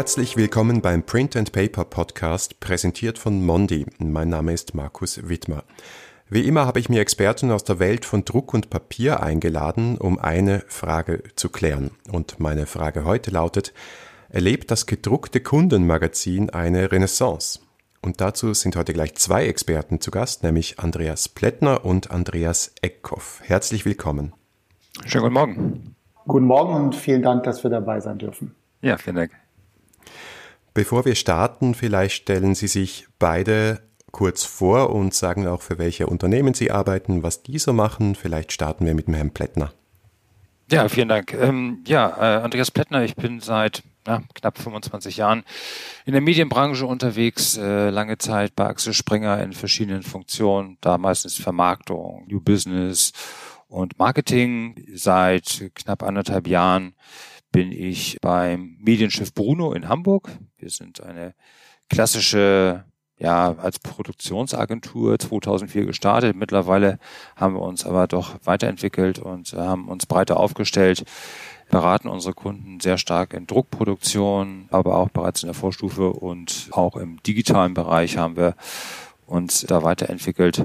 Herzlich 0.00 0.38
willkommen 0.38 0.80
beim 0.80 1.02
Print 1.02 1.36
and 1.36 1.52
Paper 1.52 1.84
Podcast, 1.84 2.58
präsentiert 2.58 3.18
von 3.18 3.44
Mondi. 3.44 3.84
Mein 3.98 4.30
Name 4.30 4.54
ist 4.54 4.74
Markus 4.74 5.28
Wittmer. 5.28 5.62
Wie 6.30 6.48
immer 6.48 6.64
habe 6.64 6.80
ich 6.80 6.88
mir 6.88 7.02
Experten 7.02 7.50
aus 7.50 7.64
der 7.64 7.80
Welt 7.80 8.06
von 8.06 8.24
Druck 8.24 8.54
und 8.54 8.70
Papier 8.70 9.22
eingeladen, 9.22 9.98
um 9.98 10.18
eine 10.18 10.64
Frage 10.68 11.22
zu 11.36 11.50
klären. 11.50 11.90
Und 12.10 12.40
meine 12.40 12.64
Frage 12.64 13.04
heute 13.04 13.30
lautet, 13.30 13.74
erlebt 14.30 14.70
das 14.70 14.86
gedruckte 14.86 15.40
Kundenmagazin 15.40 16.48
eine 16.48 16.90
Renaissance? 16.90 17.60
Und 18.00 18.22
dazu 18.22 18.54
sind 18.54 18.76
heute 18.76 18.94
gleich 18.94 19.16
zwei 19.16 19.44
Experten 19.48 20.00
zu 20.00 20.10
Gast, 20.10 20.42
nämlich 20.42 20.78
Andreas 20.78 21.28
Plättner 21.28 21.84
und 21.84 22.10
Andreas 22.10 22.72
Eckhoff. 22.80 23.42
Herzlich 23.44 23.84
willkommen. 23.84 24.32
Schönen 25.04 25.24
guten 25.24 25.34
Morgen. 25.34 25.96
Guten 26.26 26.46
Morgen 26.46 26.72
und 26.72 26.94
vielen 26.94 27.20
Dank, 27.20 27.42
dass 27.42 27.62
wir 27.64 27.70
dabei 27.70 28.00
sein 28.00 28.16
dürfen. 28.16 28.54
Ja, 28.80 28.96
vielen 28.96 29.16
Dank. 29.16 29.32
Bevor 30.74 31.04
wir 31.04 31.14
starten, 31.14 31.74
vielleicht 31.74 32.14
stellen 32.22 32.54
Sie 32.54 32.68
sich 32.68 33.08
beide 33.18 33.80
kurz 34.12 34.44
vor 34.44 34.90
und 34.90 35.14
sagen 35.14 35.46
auch, 35.46 35.62
für 35.62 35.78
welche 35.78 36.06
Unternehmen 36.06 36.54
Sie 36.54 36.70
arbeiten, 36.70 37.22
was 37.22 37.42
die 37.42 37.58
so 37.58 37.72
machen. 37.72 38.14
Vielleicht 38.14 38.52
starten 38.52 38.86
wir 38.86 38.94
mit 38.94 39.06
dem 39.06 39.14
Herrn 39.14 39.32
Plättner. 39.32 39.72
Ja, 40.70 40.88
vielen 40.88 41.08
Dank. 41.08 41.34
Ähm, 41.34 41.82
ja, 41.86 42.08
äh, 42.16 42.42
Andreas 42.42 42.70
Plättner, 42.70 43.02
ich 43.02 43.16
bin 43.16 43.40
seit 43.40 43.82
ja, 44.06 44.22
knapp 44.34 44.58
25 44.58 45.16
Jahren 45.16 45.42
in 46.06 46.12
der 46.12 46.22
Medienbranche 46.22 46.86
unterwegs, 46.86 47.56
äh, 47.56 47.90
lange 47.90 48.18
Zeit 48.18 48.54
bei 48.54 48.66
Axel 48.66 48.94
Springer 48.94 49.42
in 49.42 49.52
verschiedenen 49.52 50.02
Funktionen, 50.02 50.78
da 50.80 50.96
meistens 50.96 51.34
Vermarktung, 51.34 52.24
New 52.28 52.40
Business 52.40 53.12
und 53.66 53.98
Marketing. 53.98 54.86
Seit 54.94 55.70
knapp 55.74 56.04
anderthalb 56.04 56.46
Jahren 56.46 56.94
bin 57.52 57.72
ich 57.72 58.18
beim 58.20 58.76
Medienschiff 58.80 59.34
Bruno 59.34 59.72
in 59.72 59.88
Hamburg. 59.88 60.30
Wir 60.56 60.70
sind 60.70 61.02
eine 61.02 61.34
klassische 61.88 62.84
ja, 63.20 63.54
als 63.58 63.78
Produktionsagentur 63.78 65.18
2004 65.18 65.84
gestartet. 65.84 66.36
Mittlerweile 66.36 66.98
haben 67.36 67.54
wir 67.54 67.62
uns 67.62 67.84
aber 67.84 68.06
doch 68.06 68.38
weiterentwickelt 68.44 69.18
und 69.18 69.52
haben 69.52 69.88
uns 69.88 70.06
breiter 70.06 70.38
aufgestellt, 70.38 71.04
beraten 71.70 72.08
unsere 72.08 72.34
Kunden 72.34 72.80
sehr 72.80 72.96
stark 72.96 73.34
in 73.34 73.46
Druckproduktion, 73.46 74.68
aber 74.70 74.96
auch 74.96 75.10
bereits 75.10 75.42
in 75.42 75.48
der 75.48 75.54
Vorstufe 75.54 76.10
und 76.10 76.68
auch 76.72 76.96
im 76.96 77.22
digitalen 77.22 77.74
Bereich 77.74 78.16
haben 78.16 78.36
wir 78.36 78.56
uns 79.26 79.60
da 79.60 79.82
weiterentwickelt. 79.82 80.64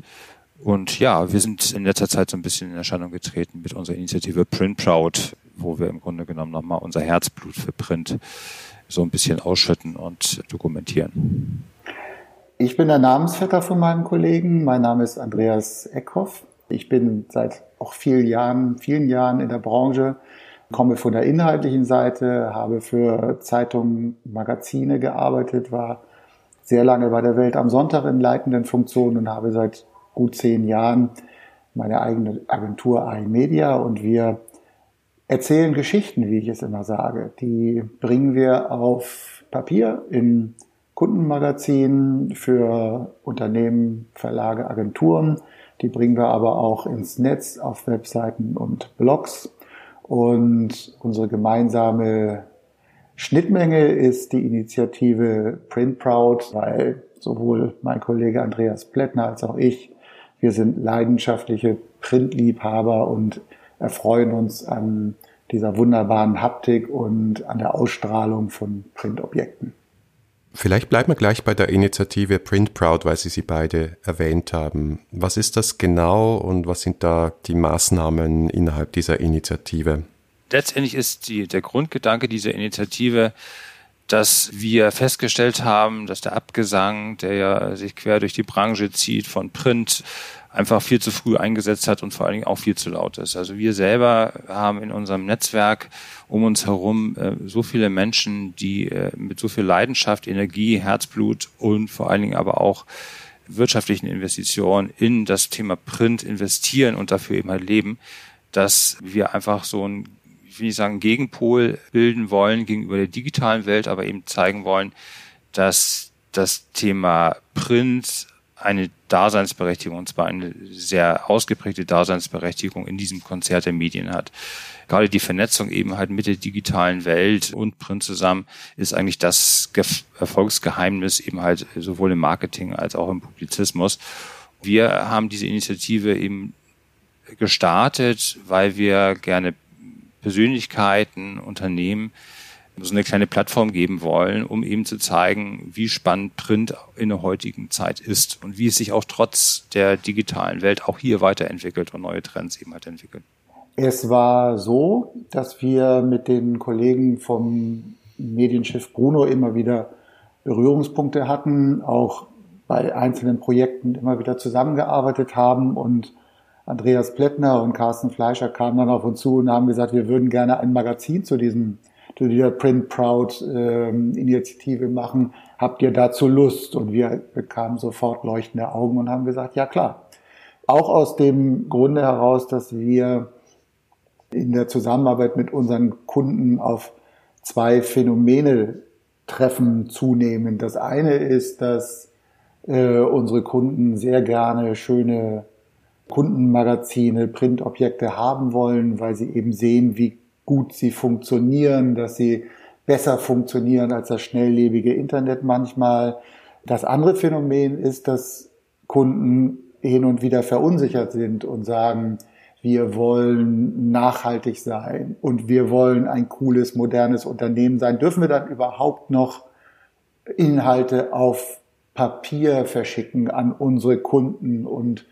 Und 0.58 0.97
ja, 1.00 1.33
wir 1.33 1.41
sind 1.41 1.73
in 1.73 1.83
letzter 1.83 2.08
Zeit 2.08 2.31
so 2.31 2.38
ein 2.38 2.41
bisschen 2.41 2.72
in 2.72 2.78
Erscheinung 2.78 3.11
getreten 3.11 3.61
mit 3.61 3.73
unserer 3.73 3.97
Initiative 3.97 4.45
Print 4.45 4.78
Proud, 4.78 5.36
wo 5.58 5.80
wir 5.80 5.88
im 5.88 6.02
Grunde 6.02 6.25
genommen 6.25 6.52
nochmal 6.52 6.80
unser 6.81 7.02
Herzblut 7.02 7.56
für 7.56 7.72
Print 7.72 8.17
so 8.88 9.02
ein 9.02 9.09
bisschen 9.09 9.39
ausschütten 9.39 9.95
und 9.95 10.42
dokumentieren. 10.52 11.64
Ich 12.58 12.78
bin 12.78 12.88
der 12.88 13.00
Namensvetter 13.00 13.62
von 13.62 13.80
meinem 13.80 14.03
Kollegen. 14.03 14.64
Mein 14.64 14.81
Name 14.81 15.03
ist 15.03 15.17
Andreas 15.17 15.88
Eckhoff. 15.88 16.45
Ich 16.70 16.89
bin 16.89 17.25
seit 17.30 17.64
auch 17.80 17.94
vielen 17.94 18.25
Jahren, 18.25 18.78
vielen 18.78 19.09
Jahren 19.09 19.39
in 19.39 19.50
der 19.50 19.59
Branche, 19.59 20.16
komme 20.72 20.95
von 20.95 21.12
der 21.12 21.23
inhaltlichen 21.23 21.86
Seite, 21.86 22.53
habe 22.53 22.81
für 22.81 23.40
Zeitungen, 23.40 24.17
Magazine 24.23 25.00
gearbeitet, 25.00 25.72
war 25.72 26.02
sehr 26.64 26.84
lange 26.84 27.09
bei 27.09 27.22
der 27.22 27.38
Welt 27.38 27.56
am 27.56 27.69
Sonntag 27.69 28.06
in 28.06 28.19
leitenden 28.19 28.66
Funktionen 28.66 29.17
und 29.17 29.30
habe 29.30 29.52
seit 29.52 29.86
gut 30.14 30.35
zehn 30.35 30.68
Jahren 30.68 31.09
meine 31.75 32.01
eigene 32.01 32.41
Agentur 32.47 33.12
iMedia 33.13 33.75
und 33.75 34.01
wir 34.01 34.40
erzählen 35.28 35.74
Geschichten, 35.74 36.28
wie 36.28 36.40
ich 36.40 36.47
es 36.47 36.62
immer 36.62 36.84
sage. 36.84 37.31
Die 37.40 37.84
bringen 38.00 38.36
wir 38.36 38.72
auf 38.72 39.44
Papier 39.52 40.03
in 40.09 40.56
Kundenmagazinen 40.94 42.36
für 42.36 43.16
Unternehmen, 43.24 44.08
Verlage, 44.13 44.69
Agenturen. 44.69 45.41
Die 45.81 45.90
bringen 45.90 46.16
wir 46.16 46.28
aber 46.28 46.58
auch 46.58 46.86
ins 46.86 47.19
Netz 47.19 47.58
auf 47.58 47.88
Webseiten 47.88 48.56
und 48.56 48.96
Blogs. 48.97 49.52
Und 50.03 50.96
unsere 51.00 51.28
gemeinsame 51.28 52.44
Schnittmenge 53.16 53.88
ist 53.88 54.34
die 54.34 54.46
Initiative 54.46 55.59
Print 55.69 56.00
Proud, 56.00 56.53
weil 56.53 57.03
sowohl 57.19 57.74
mein 57.81 58.00
Kollege 58.00 58.42
Andreas 58.42 58.86
Plättner 58.86 59.28
als 59.28 59.44
auch 59.44 59.57
ich, 59.57 59.92
wir 60.40 60.52
sind 60.52 60.81
leidenschaftliche 60.84 61.78
Printliebhaber 62.02 63.07
und 63.07 63.42
erfreuen 63.80 64.31
uns 64.31 64.63
an 64.63 65.16
dieser 65.52 65.78
wunderbaren 65.78 66.41
Haptik 66.41 66.90
und 66.90 67.46
an 67.46 67.59
der 67.59 67.75
Ausstrahlung 67.75 68.50
von 68.50 68.86
Printobjekten. 68.96 69.74
Vielleicht 70.53 70.90
bleiben 70.90 71.09
wir 71.09 71.16
gleich 71.16 71.44
bei 71.44 71.53
der 71.53 71.68
Initiative 71.68 72.40
Print 72.40 72.74
Proud, 72.74 73.03
weil 73.03 73.18
Sie 73.18 73.28
sie 73.28 73.41
beide 73.41 73.97
erwähnt 74.03 74.53
haben. 74.53 75.00
Was 75.12 75.36
ist 75.36 75.58
das 75.58 75.78
genau 75.78 76.38
und 76.38 76.66
was 76.66 76.81
sind 76.81 77.03
da 77.03 77.34
die 77.46 77.56
Maßnahmen 77.56 78.50
innerhalb 78.50 78.94
dieser 78.94 79.19
Initiative? 79.19 80.03
Letztendlich 80.52 80.96
ist 80.96 81.28
die, 81.28 81.47
der 81.47 81.62
Grundgedanke 81.62 82.30
dieser 82.30 82.53
Initiative, 82.53 83.34
dass 84.08 84.52
wir 84.54 84.92
festgestellt 84.92 85.64
haben, 85.64 86.06
dass 86.06 86.22
der 86.22 86.34
Abgesang, 86.34 87.18
der 87.18 87.34
ja 87.34 87.76
sich 87.76 87.96
quer 87.96 88.20
durch 88.20 88.34
die 88.34 88.44
Branche 88.44 88.92
zieht, 88.92 89.28
von 89.28 89.50
Print 89.50 90.04
einfach 90.56 90.82
viel 90.82 91.02
zu 91.02 91.12
früh 91.12 91.36
eingesetzt 91.36 91.88
hat 91.88 92.02
und 92.02 92.14
vor 92.14 92.26
allen 92.26 92.34
Dingen 92.34 92.48
auch 92.48 92.58
viel 92.60 92.76
zu 92.76 92.90
laut 92.90 93.18
ist. 93.18 93.36
Also 93.36 93.58
wir 93.58 93.74
selber 93.74 94.34
haben 94.48 94.82
in 94.82 94.92
unserem 94.92 95.26
Netzwerk 95.26 95.90
um 96.28 96.44
uns 96.44 96.66
herum 96.66 97.16
äh, 97.18 97.34
so 97.46 97.62
viele 97.62 97.90
Menschen, 97.90 98.56
die 98.56 98.90
äh, 98.90 99.12
mit 99.18 99.40
so 99.40 99.50
viel 99.50 99.66
Leidenschaft, 99.66 100.28
Energie, 100.28 100.80
Herzblut 100.80 101.50
und 101.58 101.90
vor 101.90 102.10
allen 102.10 102.22
Dingen 102.22 102.36
aber 102.36 102.62
auch 102.62 102.86
wirtschaftlichen 103.48 104.08
Investitionen 104.08 104.92
in 104.98 105.26
das 105.26 105.50
Thema 105.50 105.76
Print 105.76 106.24
investieren 106.24 106.96
und 106.96 107.12
dafür 107.12 107.38
eben 107.38 107.52
halt 107.52 107.68
leben, 107.68 108.00
dass 108.52 108.98
wir 109.02 109.36
einfach 109.36 109.66
so 109.66 109.88
ein, 109.88 110.08
ich 110.62 110.76
sagen, 110.76 111.00
Gegenpol 111.00 111.80
bilden 111.92 112.30
wollen 112.30 112.66
gegenüber 112.66 112.98
der 112.98 113.08
digitalen 113.08 113.66
Welt, 113.66 113.88
aber 113.88 114.06
eben 114.06 114.26
zeigen 114.26 114.66
wollen, 114.66 114.94
dass 115.52 116.12
das 116.32 116.72
Thema 116.72 117.38
Print 117.54 118.28
eine 118.56 118.90
Daseinsberechtigung, 119.10 119.98
und 119.98 120.10
zwar 120.10 120.28
eine 120.28 120.54
sehr 120.72 121.30
ausgeprägte 121.30 121.86
Daseinsberechtigung 121.86 122.88
in 122.88 122.98
diesem 122.98 123.24
Konzert 123.24 123.66
der 123.66 123.74
Medien 123.74 124.10
hat. 124.10 124.32
Gerade 124.88 125.10
die 125.10 125.20
Vernetzung 125.20 125.70
eben 125.70 125.98
halt 125.98 126.10
mit 126.10 126.28
der 126.28 126.36
digitalen 126.36 127.06
Welt 127.06 127.54
und 127.54 127.80
Print 127.80 128.04
zusammen 128.04 128.46
ist 128.78 128.94
eigentlich 128.94 129.18
das 129.18 129.72
Erfolgsgeheimnis 130.20 131.20
eben 131.20 131.42
halt 131.42 131.66
sowohl 131.76 132.12
im 132.12 132.20
Marketing 132.20 132.74
als 132.74 132.96
auch 132.96 133.10
im 133.10 133.22
Publizismus. 133.22 134.00
Wir 134.62 134.90
haben 134.90 135.30
diese 135.30 135.48
Initiative 135.48 136.16
eben 136.18 136.54
gestartet, 137.40 138.38
weil 138.48 138.78
wir 138.78 139.16
gerne 139.16 139.54
Persönlichkeiten, 140.25 141.38
Unternehmen 141.38 142.12
so 142.81 142.91
eine 142.94 143.03
kleine 143.03 143.28
Plattform 143.28 143.72
geben 143.72 144.02
wollen, 144.02 144.44
um 144.44 144.63
eben 144.63 144.84
zu 144.84 144.97
zeigen, 144.97 145.69
wie 145.72 145.88
spannend 145.88 146.36
Print 146.36 146.74
in 146.96 147.09
der 147.09 147.22
heutigen 147.22 147.69
Zeit 147.69 148.00
ist 148.00 148.44
und 148.44 148.58
wie 148.58 148.66
es 148.66 148.75
sich 148.75 148.91
auch 148.91 149.03
trotz 149.03 149.69
der 149.75 149.97
digitalen 149.97 150.63
Welt 150.63 150.86
auch 150.90 150.97
hier 150.97 151.22
weiterentwickelt 151.22 151.94
und 151.94 152.02
neue 152.02 152.24
Trends 152.24 152.59
eben 152.59 152.74
halt 152.74 152.88
entwickelt. 152.88 153.24
Es 153.75 154.09
war 154.09 154.58
so, 154.58 155.13
dass 155.30 155.62
wir 155.62 156.02
mit 156.02 156.28
den 156.28 156.57
Kollegen 156.57 157.19
vom 157.19 157.94
Medienschiff 158.18 158.94
Bruno 158.94 159.25
immer 159.25 159.54
wieder 159.54 159.92
Berührungspunkte 160.44 161.27
hatten, 161.27 161.83
auch 161.83 162.25
bei 162.68 162.95
einzelnen 162.95 163.39
Projekten 163.39 163.94
immer 163.94 164.18
wieder 164.18 164.39
zusammengearbeitet 164.39 165.36
haben 165.36 165.77
und 165.77 166.13
Andreas 166.65 167.13
Plättner 167.13 167.62
und 167.62 167.73
Carsten 167.73 168.09
Fleischer 168.09 168.50
kamen 168.50 168.77
dann 168.77 168.89
auf 168.89 169.03
uns 169.03 169.21
zu 169.21 169.38
und 169.38 169.50
haben 169.50 169.67
gesagt, 169.67 169.94
wir 169.94 170.07
würden 170.07 170.29
gerne 170.29 170.59
ein 170.59 170.73
Magazin 170.73 171.23
zu 171.23 171.38
diesem 171.38 171.77
zu 172.17 172.27
dieser 172.27 172.51
Print 172.51 172.89
Proud 172.89 173.44
ähm, 173.53 174.15
Initiative 174.15 174.88
machen. 174.88 175.33
Habt 175.57 175.81
ihr 175.81 175.91
dazu 175.91 176.27
Lust? 176.27 176.75
Und 176.75 176.91
wir 176.91 177.21
bekamen 177.33 177.77
sofort 177.77 178.23
leuchtende 178.23 178.73
Augen 178.73 178.97
und 178.97 179.09
haben 179.09 179.25
gesagt, 179.25 179.56
ja 179.56 179.65
klar. 179.65 180.07
Auch 180.67 180.89
aus 180.89 181.15
dem 181.15 181.69
Grunde 181.69 182.01
heraus, 182.01 182.47
dass 182.47 182.75
wir 182.75 183.33
in 184.31 184.51
der 184.51 184.67
Zusammenarbeit 184.67 185.38
mit 185.38 185.53
unseren 185.53 186.06
Kunden 186.07 186.59
auf 186.59 186.94
zwei 187.41 187.81
Phänomene 187.81 188.79
treffen 189.27 189.89
zunehmen. 189.89 190.57
Das 190.57 190.77
eine 190.77 191.15
ist, 191.15 191.62
dass 191.62 192.12
äh, 192.67 193.00
unsere 193.00 193.44
Kunden 193.44 193.97
sehr 193.97 194.21
gerne 194.21 194.75
schöne 194.75 195.45
Kundenmagazine, 196.10 197.28
Printobjekte 197.28 198.16
haben 198.16 198.54
wollen, 198.54 199.00
weil 199.00 199.16
sie 199.16 199.30
eben 199.31 199.54
sehen, 199.54 199.98
wie 199.98 200.18
gut 200.46 200.74
sie 200.74 200.92
funktionieren, 200.92 201.96
dass 201.96 202.16
sie 202.16 202.46
besser 202.86 203.18
funktionieren 203.18 203.92
als 203.92 204.10
das 204.10 204.22
schnelllebige 204.22 204.94
Internet 204.94 205.44
manchmal. 205.44 206.18
Das 206.66 206.84
andere 206.84 207.16
Phänomen 207.16 207.80
ist, 207.80 208.07
dass 208.07 208.50
Kunden 208.88 209.57
hin 209.81 210.06
und 210.06 210.22
wieder 210.22 210.44
verunsichert 210.44 211.12
sind 211.12 211.46
und 211.46 211.66
sagen, 211.66 212.19
wir 212.62 212.96
wollen 212.96 213.92
nachhaltig 213.92 214.60
sein 214.60 215.16
und 215.22 215.48
wir 215.48 215.69
wollen 215.69 216.08
ein 216.08 216.30
cooles, 216.30 216.75
modernes 216.75 217.25
Unternehmen 217.25 217.78
sein, 217.78 218.00
dürfen 218.00 218.22
wir 218.22 218.28
dann 218.28 218.48
überhaupt 218.48 219.12
noch 219.12 219.46
Inhalte 220.38 221.13
auf 221.13 221.60
Papier 221.94 222.66
verschicken 222.66 223.30
an 223.30 223.51
unsere 223.51 223.98
Kunden? 223.98 224.66
Und 224.66 225.06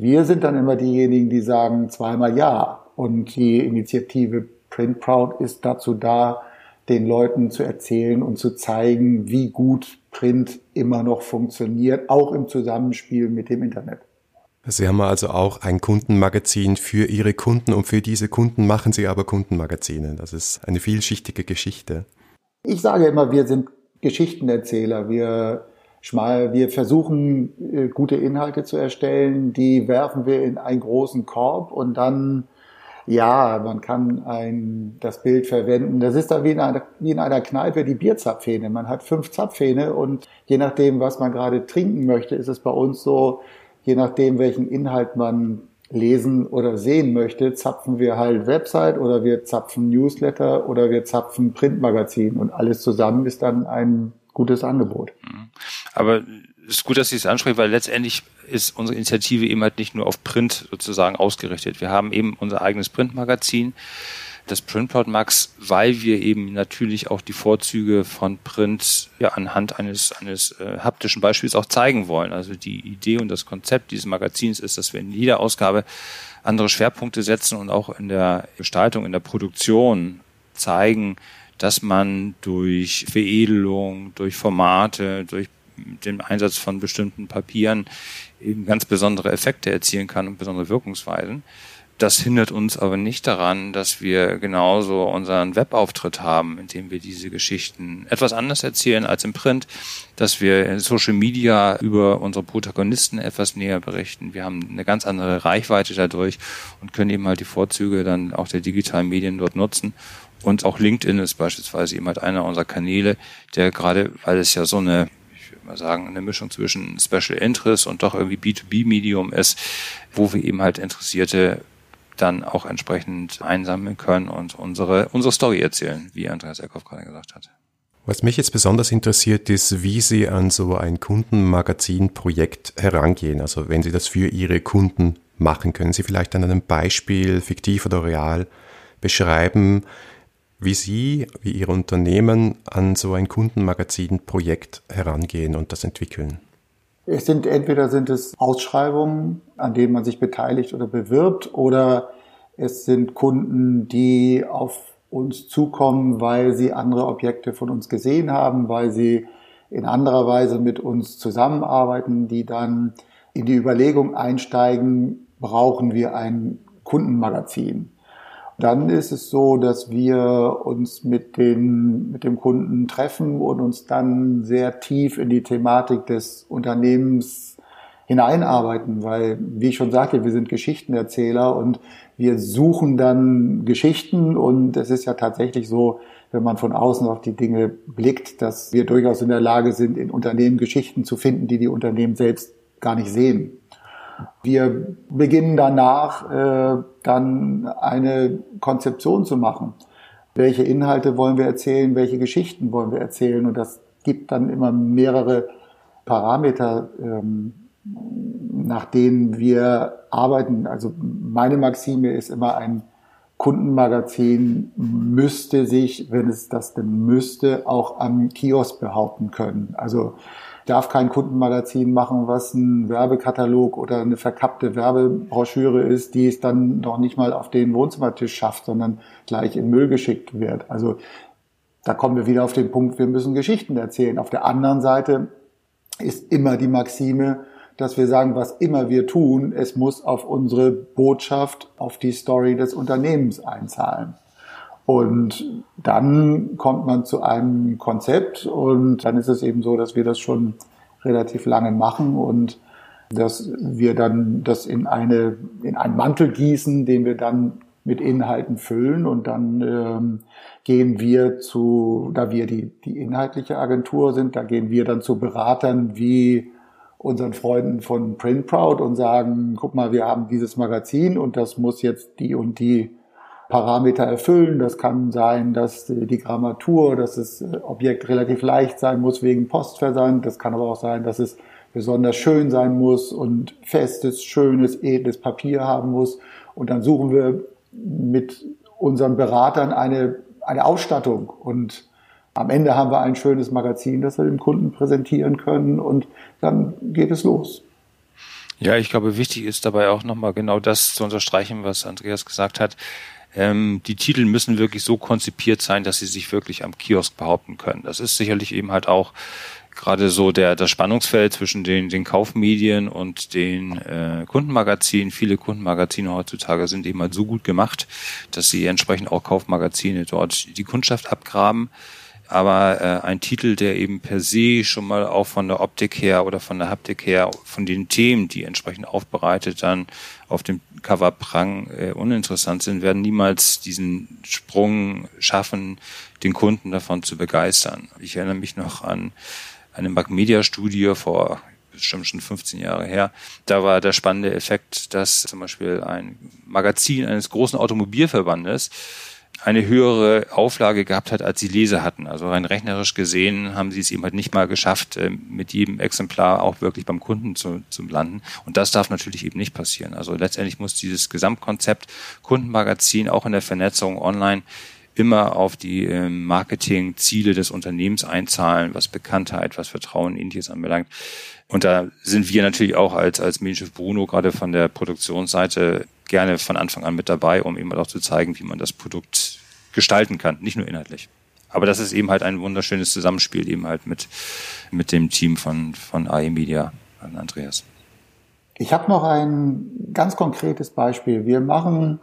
wir 0.00 0.24
sind 0.24 0.44
dann 0.44 0.56
immer 0.56 0.76
diejenigen, 0.76 1.28
die 1.28 1.40
sagen 1.40 1.90
zweimal 1.90 2.38
ja. 2.38 2.84
Und 2.94 3.34
die 3.34 3.58
Initiative 3.58 4.48
Print 4.70 5.00
Proud 5.00 5.40
ist 5.40 5.64
dazu 5.64 5.94
da, 5.94 6.42
den 6.88 7.06
Leuten 7.06 7.50
zu 7.50 7.64
erzählen 7.64 8.22
und 8.22 8.38
zu 8.38 8.54
zeigen, 8.54 9.28
wie 9.28 9.50
gut 9.50 9.98
Print 10.10 10.60
immer 10.72 11.02
noch 11.02 11.22
funktioniert, 11.22 12.08
auch 12.08 12.32
im 12.32 12.48
Zusammenspiel 12.48 13.28
mit 13.28 13.50
dem 13.50 13.62
Internet. 13.62 13.98
Sie 14.66 14.86
haben 14.86 15.00
also 15.00 15.28
auch 15.28 15.62
ein 15.62 15.80
Kundenmagazin 15.80 16.76
für 16.76 17.06
Ihre 17.06 17.34
Kunden 17.34 17.72
und 17.72 17.86
für 17.86 18.00
diese 18.00 18.28
Kunden 18.28 18.66
machen 18.66 18.92
Sie 18.92 19.06
aber 19.06 19.24
Kundenmagazine. 19.24 20.14
Das 20.14 20.32
ist 20.32 20.60
eine 20.66 20.78
vielschichtige 20.78 21.44
Geschichte. 21.44 22.04
Ich 22.64 22.82
sage 22.82 23.06
immer, 23.06 23.32
wir 23.32 23.46
sind 23.46 23.68
Geschichtenerzähler. 24.00 25.08
Wir, 25.08 25.67
wir 26.00 26.68
versuchen, 26.70 27.52
äh, 27.72 27.88
gute 27.88 28.16
Inhalte 28.16 28.64
zu 28.64 28.76
erstellen. 28.76 29.52
Die 29.52 29.88
werfen 29.88 30.26
wir 30.26 30.42
in 30.42 30.58
einen 30.58 30.80
großen 30.80 31.26
Korb 31.26 31.72
und 31.72 31.94
dann 31.94 32.44
ja, 33.08 33.58
man 33.64 33.80
kann 33.80 34.24
ein, 34.26 34.98
das 35.00 35.22
Bild 35.22 35.46
verwenden. 35.46 35.98
Das 35.98 36.14
ist 36.14 36.30
da 36.30 36.44
wie 36.44 36.50
in, 36.50 36.60
einer, 36.60 36.82
wie 37.00 37.10
in 37.10 37.18
einer 37.18 37.40
Kneipe 37.40 37.86
die 37.86 37.94
Bierzapfhähne. 37.94 38.68
Man 38.68 38.86
hat 38.86 39.02
fünf 39.02 39.30
Zapfhähne 39.30 39.94
und 39.94 40.28
je 40.44 40.58
nachdem, 40.58 41.00
was 41.00 41.18
man 41.18 41.32
gerade 41.32 41.64
trinken 41.64 42.04
möchte, 42.04 42.34
ist 42.34 42.48
es 42.48 42.60
bei 42.60 42.70
uns 42.70 43.02
so, 43.02 43.40
je 43.84 43.94
nachdem, 43.94 44.38
welchen 44.38 44.68
Inhalt 44.68 45.16
man 45.16 45.62
lesen 45.88 46.46
oder 46.46 46.76
sehen 46.76 47.14
möchte, 47.14 47.54
zapfen 47.54 47.98
wir 47.98 48.18
halt 48.18 48.46
Website 48.46 48.98
oder 48.98 49.24
wir 49.24 49.44
zapfen 49.46 49.88
Newsletter 49.88 50.68
oder 50.68 50.90
wir 50.90 51.06
zapfen 51.06 51.54
Printmagazin 51.54 52.36
und 52.36 52.52
alles 52.52 52.82
zusammen 52.82 53.24
ist 53.24 53.40
dann 53.40 53.66
ein 53.66 54.12
gutes 54.34 54.62
Angebot. 54.64 55.12
Aber 55.98 56.22
es 56.68 56.76
ist 56.76 56.84
gut, 56.84 56.96
dass 56.96 57.08
Sie 57.08 57.16
es 57.16 57.26
ansprechen, 57.26 57.56
weil 57.56 57.70
letztendlich 57.70 58.22
ist 58.46 58.76
unsere 58.76 58.94
Initiative 58.94 59.46
eben 59.46 59.62
halt 59.62 59.78
nicht 59.78 59.94
nur 59.94 60.06
auf 60.06 60.22
Print 60.22 60.68
sozusagen 60.70 61.16
ausgerichtet. 61.16 61.80
Wir 61.80 61.90
haben 61.90 62.12
eben 62.12 62.36
unser 62.38 62.62
eigenes 62.62 62.88
Printmagazin, 62.88 63.72
das 64.46 64.62
Printplot 64.62 65.08
Max, 65.08 65.54
weil 65.58 66.00
wir 66.02 66.20
eben 66.22 66.52
natürlich 66.52 67.10
auch 67.10 67.20
die 67.20 67.32
Vorzüge 67.32 68.04
von 68.04 68.38
Print 68.38 69.10
ja 69.18 69.30
anhand 69.30 69.78
eines 69.78 70.12
eines 70.12 70.52
äh, 70.52 70.78
haptischen 70.78 71.20
Beispiels 71.20 71.54
auch 71.54 71.66
zeigen 71.66 72.08
wollen. 72.08 72.32
Also 72.32 72.54
die 72.54 72.80
Idee 72.80 73.18
und 73.18 73.28
das 73.28 73.44
Konzept 73.44 73.90
dieses 73.90 74.06
Magazins 74.06 74.60
ist, 74.60 74.78
dass 74.78 74.92
wir 74.92 75.00
in 75.00 75.12
jeder 75.12 75.40
Ausgabe 75.40 75.84
andere 76.42 76.68
Schwerpunkte 76.68 77.22
setzen 77.22 77.58
und 77.58 77.68
auch 77.68 77.98
in 77.98 78.08
der 78.08 78.48
Gestaltung, 78.56 79.04
in 79.04 79.12
der 79.12 79.20
Produktion 79.20 80.20
zeigen, 80.54 81.16
dass 81.58 81.82
man 81.82 82.34
durch 82.40 83.04
Veredelung, 83.10 84.12
durch 84.14 84.36
Formate, 84.36 85.24
durch 85.24 85.48
den 86.04 86.20
Einsatz 86.20 86.56
von 86.56 86.80
bestimmten 86.80 87.28
Papieren 87.28 87.86
eben 88.40 88.66
ganz 88.66 88.84
besondere 88.84 89.32
Effekte 89.32 89.70
erzielen 89.70 90.06
kann 90.06 90.28
und 90.28 90.38
besondere 90.38 90.68
Wirkungsweisen. 90.68 91.42
Das 91.98 92.20
hindert 92.20 92.52
uns 92.52 92.78
aber 92.78 92.96
nicht 92.96 93.26
daran, 93.26 93.72
dass 93.72 94.00
wir 94.00 94.38
genauso 94.38 95.02
unseren 95.02 95.56
Webauftritt 95.56 96.20
haben, 96.20 96.56
in 96.56 96.68
dem 96.68 96.92
wir 96.92 97.00
diese 97.00 97.28
Geschichten 97.28 98.06
etwas 98.08 98.32
anders 98.32 98.62
erzählen 98.62 99.04
als 99.04 99.24
im 99.24 99.32
Print, 99.32 99.66
dass 100.14 100.40
wir 100.40 100.66
in 100.66 100.78
Social 100.78 101.12
Media 101.12 101.76
über 101.80 102.20
unsere 102.20 102.44
Protagonisten 102.44 103.18
etwas 103.18 103.56
näher 103.56 103.80
berichten. 103.80 104.32
Wir 104.32 104.44
haben 104.44 104.68
eine 104.70 104.84
ganz 104.84 105.08
andere 105.08 105.44
Reichweite 105.44 105.92
dadurch 105.92 106.38
und 106.80 106.92
können 106.92 107.10
eben 107.10 107.26
halt 107.26 107.40
die 107.40 107.44
Vorzüge 107.44 108.04
dann 108.04 108.32
auch 108.32 108.46
der 108.46 108.60
digitalen 108.60 109.08
Medien 109.08 109.36
dort 109.36 109.56
nutzen. 109.56 109.92
Und 110.44 110.64
auch 110.64 110.78
LinkedIn 110.78 111.18
ist 111.18 111.34
beispielsweise 111.34 111.96
eben 111.96 112.06
halt 112.06 112.22
einer 112.22 112.44
unserer 112.44 112.64
Kanäle, 112.64 113.16
der 113.56 113.72
gerade, 113.72 114.12
weil 114.24 114.38
es 114.38 114.54
ja 114.54 114.64
so 114.66 114.78
eine 114.78 115.08
mal 115.68 115.76
sagen, 115.76 116.08
eine 116.08 116.20
Mischung 116.20 116.50
zwischen 116.50 116.98
Special 116.98 117.38
Interest 117.38 117.86
und 117.86 118.02
doch 118.02 118.14
irgendwie 118.14 118.36
B2B-Medium 118.36 119.32
ist, 119.32 119.58
wo 120.12 120.32
wir 120.32 120.42
eben 120.42 120.62
halt 120.62 120.78
Interessierte 120.78 121.60
dann 122.16 122.42
auch 122.42 122.66
entsprechend 122.66 123.42
einsammeln 123.42 123.96
können 123.96 124.28
und 124.28 124.58
unsere, 124.58 125.08
unsere 125.10 125.30
Story 125.30 125.60
erzählen, 125.60 126.10
wie 126.14 126.28
Andreas 126.28 126.58
Eckhoff 126.58 126.84
gerade 126.84 127.04
gesagt 127.04 127.34
hat. 127.34 127.50
Was 128.06 128.22
mich 128.22 128.38
jetzt 128.38 128.52
besonders 128.52 128.90
interessiert, 128.90 129.50
ist, 129.50 129.82
wie 129.82 130.00
Sie 130.00 130.28
an 130.28 130.50
so 130.50 130.76
ein 130.76 130.98
Kundenmagazin-Projekt 130.98 132.72
herangehen. 132.78 133.40
Also 133.42 133.68
wenn 133.68 133.82
Sie 133.82 133.92
das 133.92 134.08
für 134.08 134.28
Ihre 134.28 134.60
Kunden 134.60 135.18
machen, 135.36 135.74
können 135.74 135.92
Sie 135.92 136.02
vielleicht 136.02 136.34
an 136.34 136.42
einem 136.42 136.62
Beispiel, 136.62 137.42
fiktiv 137.42 137.84
oder 137.84 138.02
real, 138.02 138.46
beschreiben, 139.02 139.84
wie 140.60 140.74
Sie, 140.74 141.26
wie 141.40 141.52
Ihr 141.52 141.68
Unternehmen 141.68 142.56
an 142.68 142.96
so 142.96 143.14
ein 143.14 143.28
Kundenmagazin-Projekt 143.28 144.82
herangehen 144.88 145.54
und 145.54 145.72
das 145.72 145.84
entwickeln. 145.84 146.38
Es 147.06 147.26
sind 147.26 147.46
entweder 147.46 147.88
sind 147.88 148.10
es 148.10 148.34
Ausschreibungen, 148.38 149.40
an 149.56 149.72
denen 149.72 149.92
man 149.92 150.04
sich 150.04 150.20
beteiligt 150.20 150.74
oder 150.74 150.86
bewirbt, 150.86 151.54
oder 151.54 152.10
es 152.56 152.84
sind 152.84 153.14
Kunden, 153.14 153.88
die 153.88 154.44
auf 154.44 154.78
uns 155.10 155.48
zukommen, 155.48 156.20
weil 156.20 156.54
sie 156.54 156.72
andere 156.72 157.06
Objekte 157.06 157.52
von 157.52 157.70
uns 157.70 157.88
gesehen 157.88 158.30
haben, 158.30 158.68
weil 158.68 158.90
sie 158.90 159.26
in 159.70 159.84
anderer 159.84 160.26
Weise 160.26 160.58
mit 160.58 160.80
uns 160.80 161.18
zusammenarbeiten, 161.18 162.28
die 162.28 162.44
dann 162.44 162.94
in 163.32 163.46
die 163.46 163.54
Überlegung 163.54 164.14
einsteigen, 164.14 165.28
brauchen 165.40 165.94
wir 165.94 166.14
ein 166.14 166.58
Kundenmagazin. 166.84 167.90
Dann 168.58 168.88
ist 168.88 169.12
es 169.12 169.30
so, 169.30 169.56
dass 169.56 169.88
wir 169.88 170.62
uns 170.64 171.04
mit, 171.04 171.36
den, 171.36 172.10
mit 172.10 172.24
dem 172.24 172.36
Kunden 172.36 172.88
treffen 172.88 173.40
und 173.40 173.60
uns 173.60 173.86
dann 173.86 174.42
sehr 174.42 174.80
tief 174.80 175.16
in 175.16 175.28
die 175.28 175.44
Thematik 175.44 176.06
des 176.06 176.44
Unternehmens 176.48 177.56
hineinarbeiten, 178.06 179.04
weil, 179.04 179.38
wie 179.38 179.68
ich 179.68 179.76
schon 179.76 179.92
sagte, 179.92 180.24
wir 180.24 180.32
sind 180.32 180.48
Geschichtenerzähler 180.48 181.54
und 181.54 181.78
wir 182.16 182.38
suchen 182.38 182.96
dann 182.96 183.64
Geschichten 183.64 184.36
und 184.36 184.76
es 184.76 184.90
ist 184.90 185.04
ja 185.04 185.14
tatsächlich 185.14 185.68
so, 185.68 186.00
wenn 186.32 186.42
man 186.42 186.56
von 186.56 186.72
außen 186.72 187.06
auf 187.06 187.20
die 187.20 187.36
Dinge 187.36 187.68
blickt, 187.68 188.42
dass 188.42 188.72
wir 188.72 188.86
durchaus 188.86 189.22
in 189.22 189.28
der 189.28 189.40
Lage 189.40 189.72
sind, 189.72 189.96
in 189.96 190.10
Unternehmen 190.10 190.56
Geschichten 190.56 191.04
zu 191.04 191.16
finden, 191.16 191.46
die 191.46 191.58
die 191.58 191.68
Unternehmen 191.68 192.16
selbst 192.16 192.54
gar 192.80 192.96
nicht 192.96 193.10
sehen. 193.10 193.52
Wir 194.42 194.96
beginnen 195.10 195.56
danach 195.56 196.30
äh, 196.30 196.82
dann 197.02 197.66
eine 197.66 198.38
Konzeption 198.60 199.24
zu 199.24 199.36
machen. 199.36 199.74
Welche 200.34 200.62
Inhalte 200.62 201.16
wollen 201.16 201.36
wir 201.38 201.46
erzählen, 201.46 201.94
welche 201.94 202.18
Geschichten 202.18 202.72
wollen 202.72 202.92
wir 202.92 203.00
erzählen 203.00 203.46
und 203.46 203.56
das 203.56 203.80
gibt 204.04 204.30
dann 204.32 204.50
immer 204.50 204.72
mehrere 204.72 205.48
Parameter, 206.04 206.88
ähm, 207.02 207.54
nach 207.84 208.86
denen 208.86 209.38
wir 209.38 210.04
arbeiten. 210.10 210.66
Also 210.66 210.92
meine 210.98 211.56
Maxime 211.56 212.12
ist 212.12 212.30
immer 212.30 212.56
ein 212.56 212.82
Kundenmagazin 213.38 214.72
müsste 214.76 215.64
sich, 215.64 216.10
wenn 216.10 216.28
es 216.28 216.48
das 216.48 216.74
denn 216.74 217.06
müsste, 217.06 217.66
auch 217.66 218.00
am 218.00 218.30
Kiosk 218.30 218.80
behaupten 218.80 219.30
können. 219.30 219.74
Also 219.76 220.14
darf 220.68 220.88
kein 220.88 221.08
Kundenmagazin 221.08 221.92
machen, 221.92 222.26
was 222.26 222.54
ein 222.54 222.88
Werbekatalog 222.88 223.78
oder 223.78 224.00
eine 224.00 224.16
verkappte 224.16 224.74
Werbebroschüre 224.74 225.82
ist, 225.82 226.14
die 226.14 226.26
es 226.26 226.40
dann 226.40 226.80
noch 226.80 226.98
nicht 226.98 227.16
mal 227.16 227.32
auf 227.32 227.50
den 227.50 227.74
Wohnzimmertisch 227.74 228.34
schafft, 228.34 228.66
sondern 228.66 229.00
gleich 229.26 229.56
in 229.56 229.70
Müll 229.70 229.88
geschickt 229.88 230.38
wird. 230.38 230.70
Also 230.70 230.98
da 231.84 231.94
kommen 231.94 232.16
wir 232.16 232.26
wieder 232.26 232.44
auf 232.44 232.52
den 232.52 232.70
Punkt, 232.70 232.98
wir 232.98 233.06
müssen 233.06 233.34
Geschichten 233.34 233.76
erzählen. 233.76 234.18
Auf 234.18 234.30
der 234.30 234.44
anderen 234.44 234.80
Seite 234.80 235.28
ist 235.98 236.30
immer 236.32 236.56
die 236.56 236.68
Maxime, 236.68 237.46
dass 237.76 237.96
wir 237.96 238.06
sagen, 238.06 238.34
was 238.34 238.52
immer 238.52 238.88
wir 238.88 239.06
tun, 239.06 239.52
es 239.56 239.76
muss 239.76 240.04
auf 240.04 240.24
unsere 240.24 240.70
Botschaft, 240.70 241.70
auf 241.78 241.96
die 241.96 242.12
Story 242.12 242.56
des 242.56 242.74
Unternehmens 242.74 243.40
einzahlen. 243.40 244.14
Und 244.88 245.44
dann 245.76 246.56
kommt 246.56 246.86
man 246.86 247.04
zu 247.04 247.22
einem 247.22 247.76
Konzept 247.76 248.46
und 248.46 249.04
dann 249.04 249.18
ist 249.18 249.28
es 249.28 249.42
eben 249.42 249.62
so, 249.62 249.76
dass 249.76 249.96
wir 249.96 250.02
das 250.02 250.18
schon 250.18 250.54
relativ 251.04 251.44
lange 251.44 251.72
machen 251.72 252.16
und 252.16 252.58
dass 253.10 253.52
wir 253.60 253.94
dann 253.94 254.44
das 254.44 254.64
in 254.64 254.86
eine 254.86 255.36
in 255.62 255.76
einen 255.76 255.94
Mantel 255.94 256.32
gießen, 256.32 256.86
den 256.86 257.04
wir 257.04 257.18
dann 257.18 257.60
mit 257.84 258.00
Inhalten 258.00 258.56
füllen 258.56 259.04
und 259.04 259.26
dann 259.26 259.60
ähm, 259.60 260.20
gehen 260.64 260.98
wir 260.98 261.38
zu, 261.38 262.10
da 262.14 262.30
wir 262.30 262.46
die 262.46 262.70
die 262.86 262.96
inhaltliche 262.96 263.58
Agentur 263.58 264.14
sind, 264.14 264.36
da 264.36 264.42
gehen 264.42 264.70
wir 264.70 264.86
dann 264.86 265.02
zu 265.02 265.18
Beratern 265.18 265.98
wie 265.98 266.50
unseren 266.96 267.34
Freunden 267.34 267.82
von 267.82 268.16
Print 268.16 268.46
Proud 268.46 268.80
und 268.80 268.96
sagen, 268.96 269.54
guck 269.60 269.74
mal, 269.74 269.92
wir 269.92 270.06
haben 270.06 270.28
dieses 270.28 270.56
Magazin 270.56 271.18
und 271.18 271.36
das 271.36 271.58
muss 271.58 271.82
jetzt 271.82 272.20
die 272.20 272.34
und 272.34 272.58
die 272.58 272.97
Parameter 273.48 274.04
erfüllen. 274.04 274.58
Das 274.58 274.78
kann 274.78 275.10
sein, 275.12 275.54
dass 275.54 275.86
die 275.86 276.18
Grammatur, 276.18 276.96
dass 276.96 277.16
das 277.16 277.42
Objekt 277.62 278.08
relativ 278.08 278.42
leicht 278.42 278.78
sein 278.78 279.00
muss 279.00 279.22
wegen 279.22 279.48
Postversand. 279.48 280.26
Das 280.26 280.38
kann 280.38 280.54
aber 280.54 280.64
auch 280.64 280.80
sein, 280.80 281.04
dass 281.04 281.18
es 281.18 281.36
besonders 281.72 282.16
schön 282.16 282.50
sein 282.50 282.78
muss 282.78 283.12
und 283.12 283.54
festes, 283.62 284.22
schönes, 284.22 284.82
edles 284.82 285.20
Papier 285.20 285.64
haben 285.64 285.90
muss. 285.92 286.18
Und 286.54 286.70
dann 286.70 286.82
suchen 286.82 287.10
wir 287.10 287.40
mit 287.72 288.44
unseren 288.78 289.16
Beratern 289.16 289.72
eine, 289.72 290.16
eine 290.40 290.64
Ausstattung 290.64 291.28
und 291.28 291.84
am 292.34 292.50
Ende 292.50 292.76
haben 292.76 292.92
wir 292.92 293.00
ein 293.00 293.16
schönes 293.16 293.50
Magazin, 293.50 294.00
das 294.00 294.16
wir 294.16 294.24
dem 294.24 294.38
Kunden 294.38 294.70
präsentieren 294.70 295.38
können 295.38 295.80
und 295.80 296.06
dann 296.40 296.74
geht 296.80 297.10
es 297.10 297.24
los. 297.24 297.62
Ja, 298.60 298.76
ich 298.76 298.90
glaube, 298.90 299.16
wichtig 299.16 299.44
ist 299.44 299.64
dabei 299.64 299.88
auch 299.88 300.04
nochmal 300.04 300.32
genau 300.32 300.60
das 300.60 300.94
zu 300.94 301.04
unterstreichen, 301.04 301.64
was 301.64 301.86
Andreas 301.86 302.24
gesagt 302.24 302.60
hat. 302.60 302.76
Ähm, 303.38 303.80
die 303.86 303.94
Titel 303.94 304.24
müssen 304.24 304.58
wirklich 304.58 304.82
so 304.82 304.96
konzipiert 304.96 305.62
sein, 305.62 305.84
dass 305.84 306.00
sie 306.00 306.06
sich 306.06 306.32
wirklich 306.32 306.64
am 306.64 306.76
Kiosk 306.76 307.16
behaupten 307.16 307.56
können. 307.56 307.84
Das 307.84 308.00
ist 308.00 308.16
sicherlich 308.16 308.52
eben 308.52 308.72
halt 308.72 308.88
auch 308.88 309.12
gerade 309.76 310.10
so 310.10 310.32
der 310.32 310.56
das 310.56 310.70
Spannungsfeld 310.70 311.32
zwischen 311.32 311.62
den 311.62 311.88
den 311.88 312.02
Kaufmedien 312.02 312.88
und 312.88 313.34
den 313.34 313.78
äh, 313.78 314.24
Kundenmagazinen. 314.26 315.12
Viele 315.12 315.36
Kundenmagazine 315.36 316.12
heutzutage 316.12 316.66
sind 316.66 316.84
eben 316.84 317.00
halt 317.00 317.14
so 317.14 317.24
gut 317.24 317.44
gemacht, 317.44 317.86
dass 318.32 318.50
sie 318.50 318.66
entsprechend 318.66 319.12
auch 319.12 319.22
Kaufmagazine 319.22 320.04
dort 320.04 320.58
die 320.58 320.64
Kundschaft 320.64 321.12
abgraben 321.12 321.70
aber 322.28 322.80
äh, 322.80 323.06
ein 323.06 323.20
Titel, 323.20 323.56
der 323.56 323.76
eben 323.76 324.00
per 324.00 324.20
se 324.20 324.62
schon 324.62 324.86
mal 324.86 325.06
auch 325.06 325.26
von 325.26 325.48
der 325.48 325.60
Optik 325.60 326.00
her 326.00 326.26
oder 326.26 326.40
von 326.40 326.58
der 326.58 326.68
Haptik 326.68 327.06
her, 327.06 327.30
von 327.44 327.64
den 327.64 327.88
Themen, 327.88 328.28
die 328.28 328.44
entsprechend 328.44 328.86
aufbereitet 328.86 329.62
dann 329.62 329.86
auf 330.28 330.42
dem 330.42 330.60
Cover 330.82 331.10
prang, 331.10 331.70
äh, 331.70 331.92
uninteressant 331.92 332.62
sind, 332.62 332.82
werden 332.82 333.00
niemals 333.00 333.60
diesen 333.60 334.18
Sprung 334.24 335.08
schaffen, 335.18 335.78
den 336.22 336.34
Kunden 336.34 336.70
davon 336.70 337.02
zu 337.02 337.16
begeistern. 337.16 337.88
Ich 337.98 338.16
erinnere 338.16 338.34
mich 338.34 338.56
noch 338.56 338.82
an 338.82 339.12
eine 339.72 339.88
Magmedia-Studie 339.88 340.94
vor 340.94 341.40
bestimmt 341.72 342.06
schon 342.06 342.20
15 342.20 342.60
Jahre 342.60 342.86
her. 342.86 343.12
Da 343.46 343.62
war 343.62 343.80
der 343.80 343.92
spannende 343.92 344.34
Effekt, 344.34 344.94
dass 344.94 345.22
zum 345.22 345.40
Beispiel 345.40 345.82
ein 345.82 346.18
Magazin 346.44 347.06
eines 347.06 347.30
großen 347.30 347.58
Automobilverbandes 347.58 348.70
eine 349.44 349.66
höhere 349.66 350.26
Auflage 350.32 350.84
gehabt 350.84 351.12
hat, 351.12 351.22
als 351.22 351.40
sie 351.40 351.48
Leser 351.48 351.82
hatten. 351.82 352.06
Also 352.06 352.28
rein 352.28 352.44
rechnerisch 352.44 352.94
gesehen 352.94 353.54
haben 353.54 353.70
sie 353.70 353.80
es 353.80 353.90
eben 353.90 354.02
halt 354.02 354.14
nicht 354.14 354.34
mal 354.34 354.48
geschafft, 354.48 354.96
äh, 354.96 355.10
mit 355.10 355.52
jedem 355.52 355.80
Exemplar 355.80 356.42
auch 356.42 356.60
wirklich 356.60 356.86
beim 356.86 357.00
Kunden 357.00 357.36
zu, 357.36 357.62
zu 357.70 357.82
landen. 357.84 358.22
Und 358.46 358.56
das 358.56 358.70
darf 358.70 358.90
natürlich 358.90 359.24
eben 359.24 359.38
nicht 359.38 359.54
passieren. 359.54 359.94
Also 359.94 360.14
letztendlich 360.14 360.58
muss 360.58 360.74
dieses 360.74 361.08
Gesamtkonzept 361.08 361.86
Kundenmagazin 362.22 363.08
auch 363.08 363.26
in 363.26 363.32
der 363.32 363.42
Vernetzung 363.42 364.00
online 364.00 364.42
immer 364.98 365.36
auf 365.36 365.56
die 365.56 365.84
ähm, 365.84 366.24
Marketingziele 366.24 367.32
des 367.32 367.52
Unternehmens 367.52 368.02
einzahlen, 368.04 368.74
was 368.74 368.88
Bekanntheit, 368.88 369.56
was 369.56 369.68
Vertrauen, 369.68 370.16
ähnliches 370.16 370.50
anbelangt. 370.50 370.88
Und 371.46 371.64
da 371.64 371.88
sind 372.02 372.28
wir 372.30 372.42
natürlich 372.42 372.74
auch 372.74 372.94
als, 372.94 373.20
als 373.20 373.40
Medienschiff 373.40 373.72
Bruno 373.72 374.06
gerade 374.06 374.32
von 374.32 374.52
der 374.52 374.68
Produktionsseite 374.68 375.86
gerne 376.08 376.38
von 376.38 376.56
Anfang 376.56 376.84
an 376.84 376.94
mit 376.94 377.08
dabei, 377.08 377.42
um 377.42 377.56
eben 377.56 377.72
auch 377.72 377.86
zu 377.86 378.00
zeigen, 378.00 378.38
wie 378.38 378.44
man 378.44 378.58
das 378.58 378.72
Produkt 378.72 379.38
gestalten 379.72 380.18
kann, 380.18 380.38
nicht 380.40 380.56
nur 380.56 380.66
inhaltlich. 380.66 381.08
Aber 381.50 381.66
das 381.66 381.78
ist 381.78 381.92
eben 381.92 382.10
halt 382.10 382.22
ein 382.22 382.40
wunderschönes 382.40 382.92
Zusammenspiel 382.92 383.48
eben 383.48 383.66
halt 383.66 383.86
mit, 383.86 384.08
mit 384.70 384.92
dem 384.92 385.08
Team 385.08 385.36
von, 385.36 385.74
von 385.74 386.08
AE 386.08 386.30
Media, 386.30 386.72
Andreas. 387.00 387.64
Ich 388.56 388.72
habe 388.72 388.90
noch 388.90 389.04
ein 389.04 389.70
ganz 389.94 390.16
konkretes 390.16 390.70
Beispiel. 390.70 391.24
Wir 391.24 391.40
machen 391.40 392.00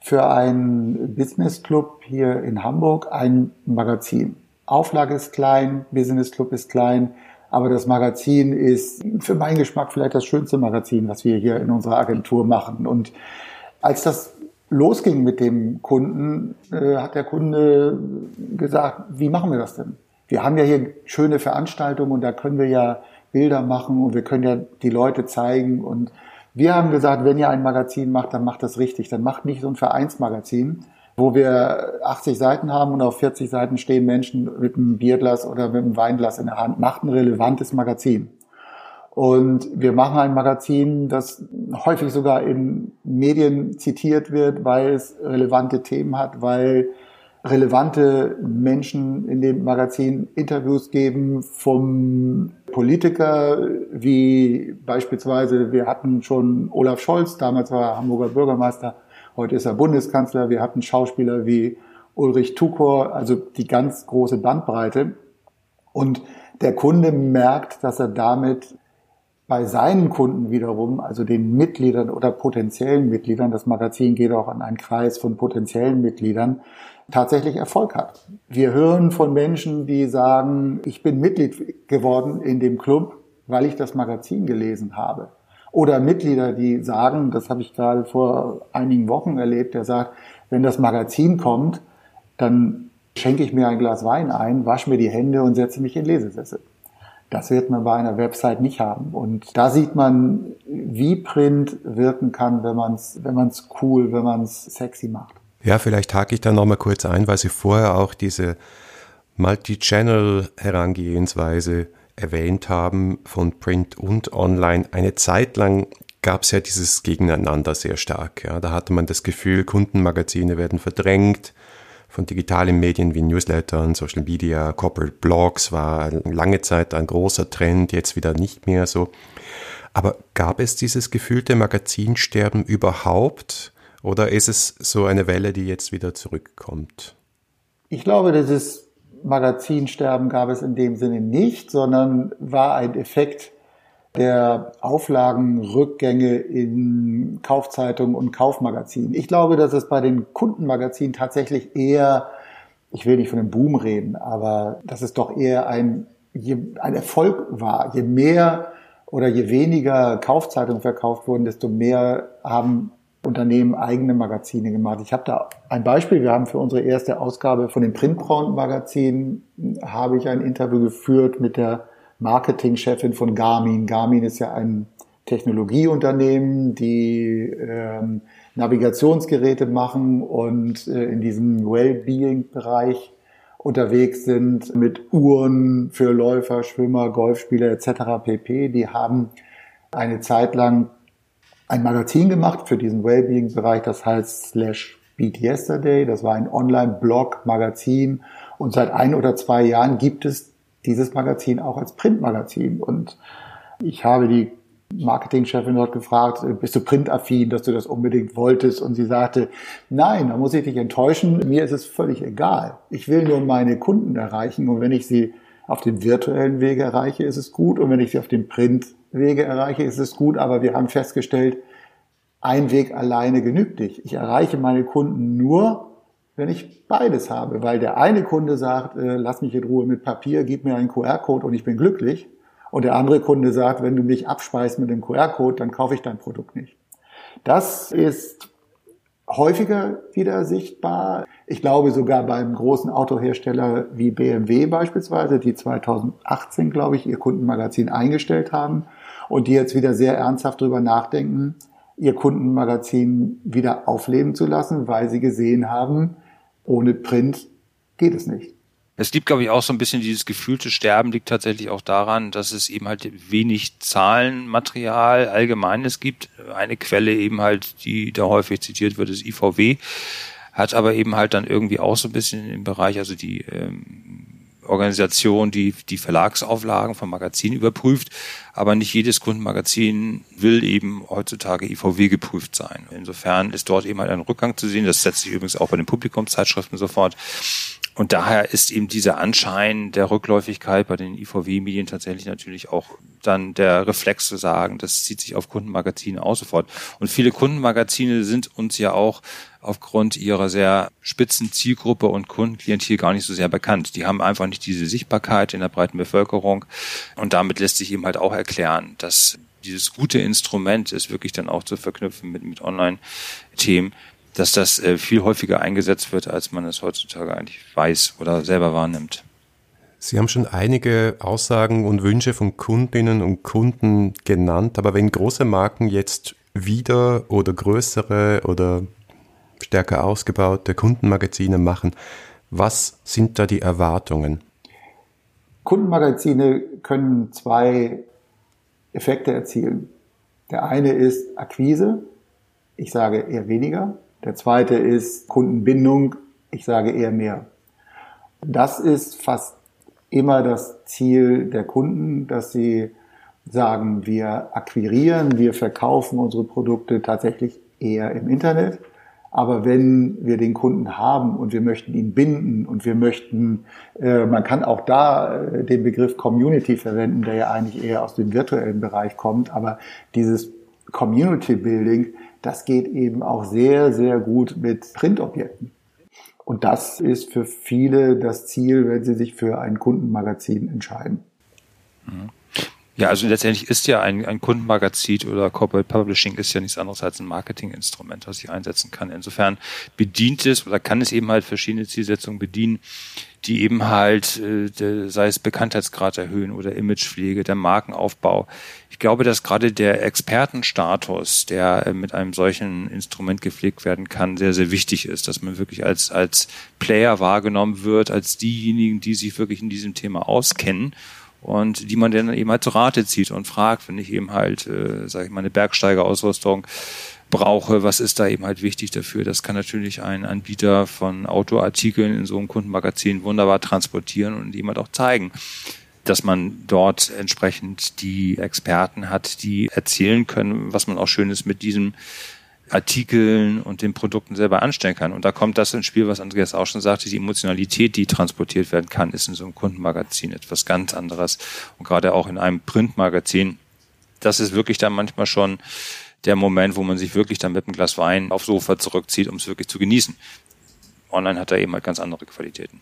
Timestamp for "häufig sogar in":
41.84-42.92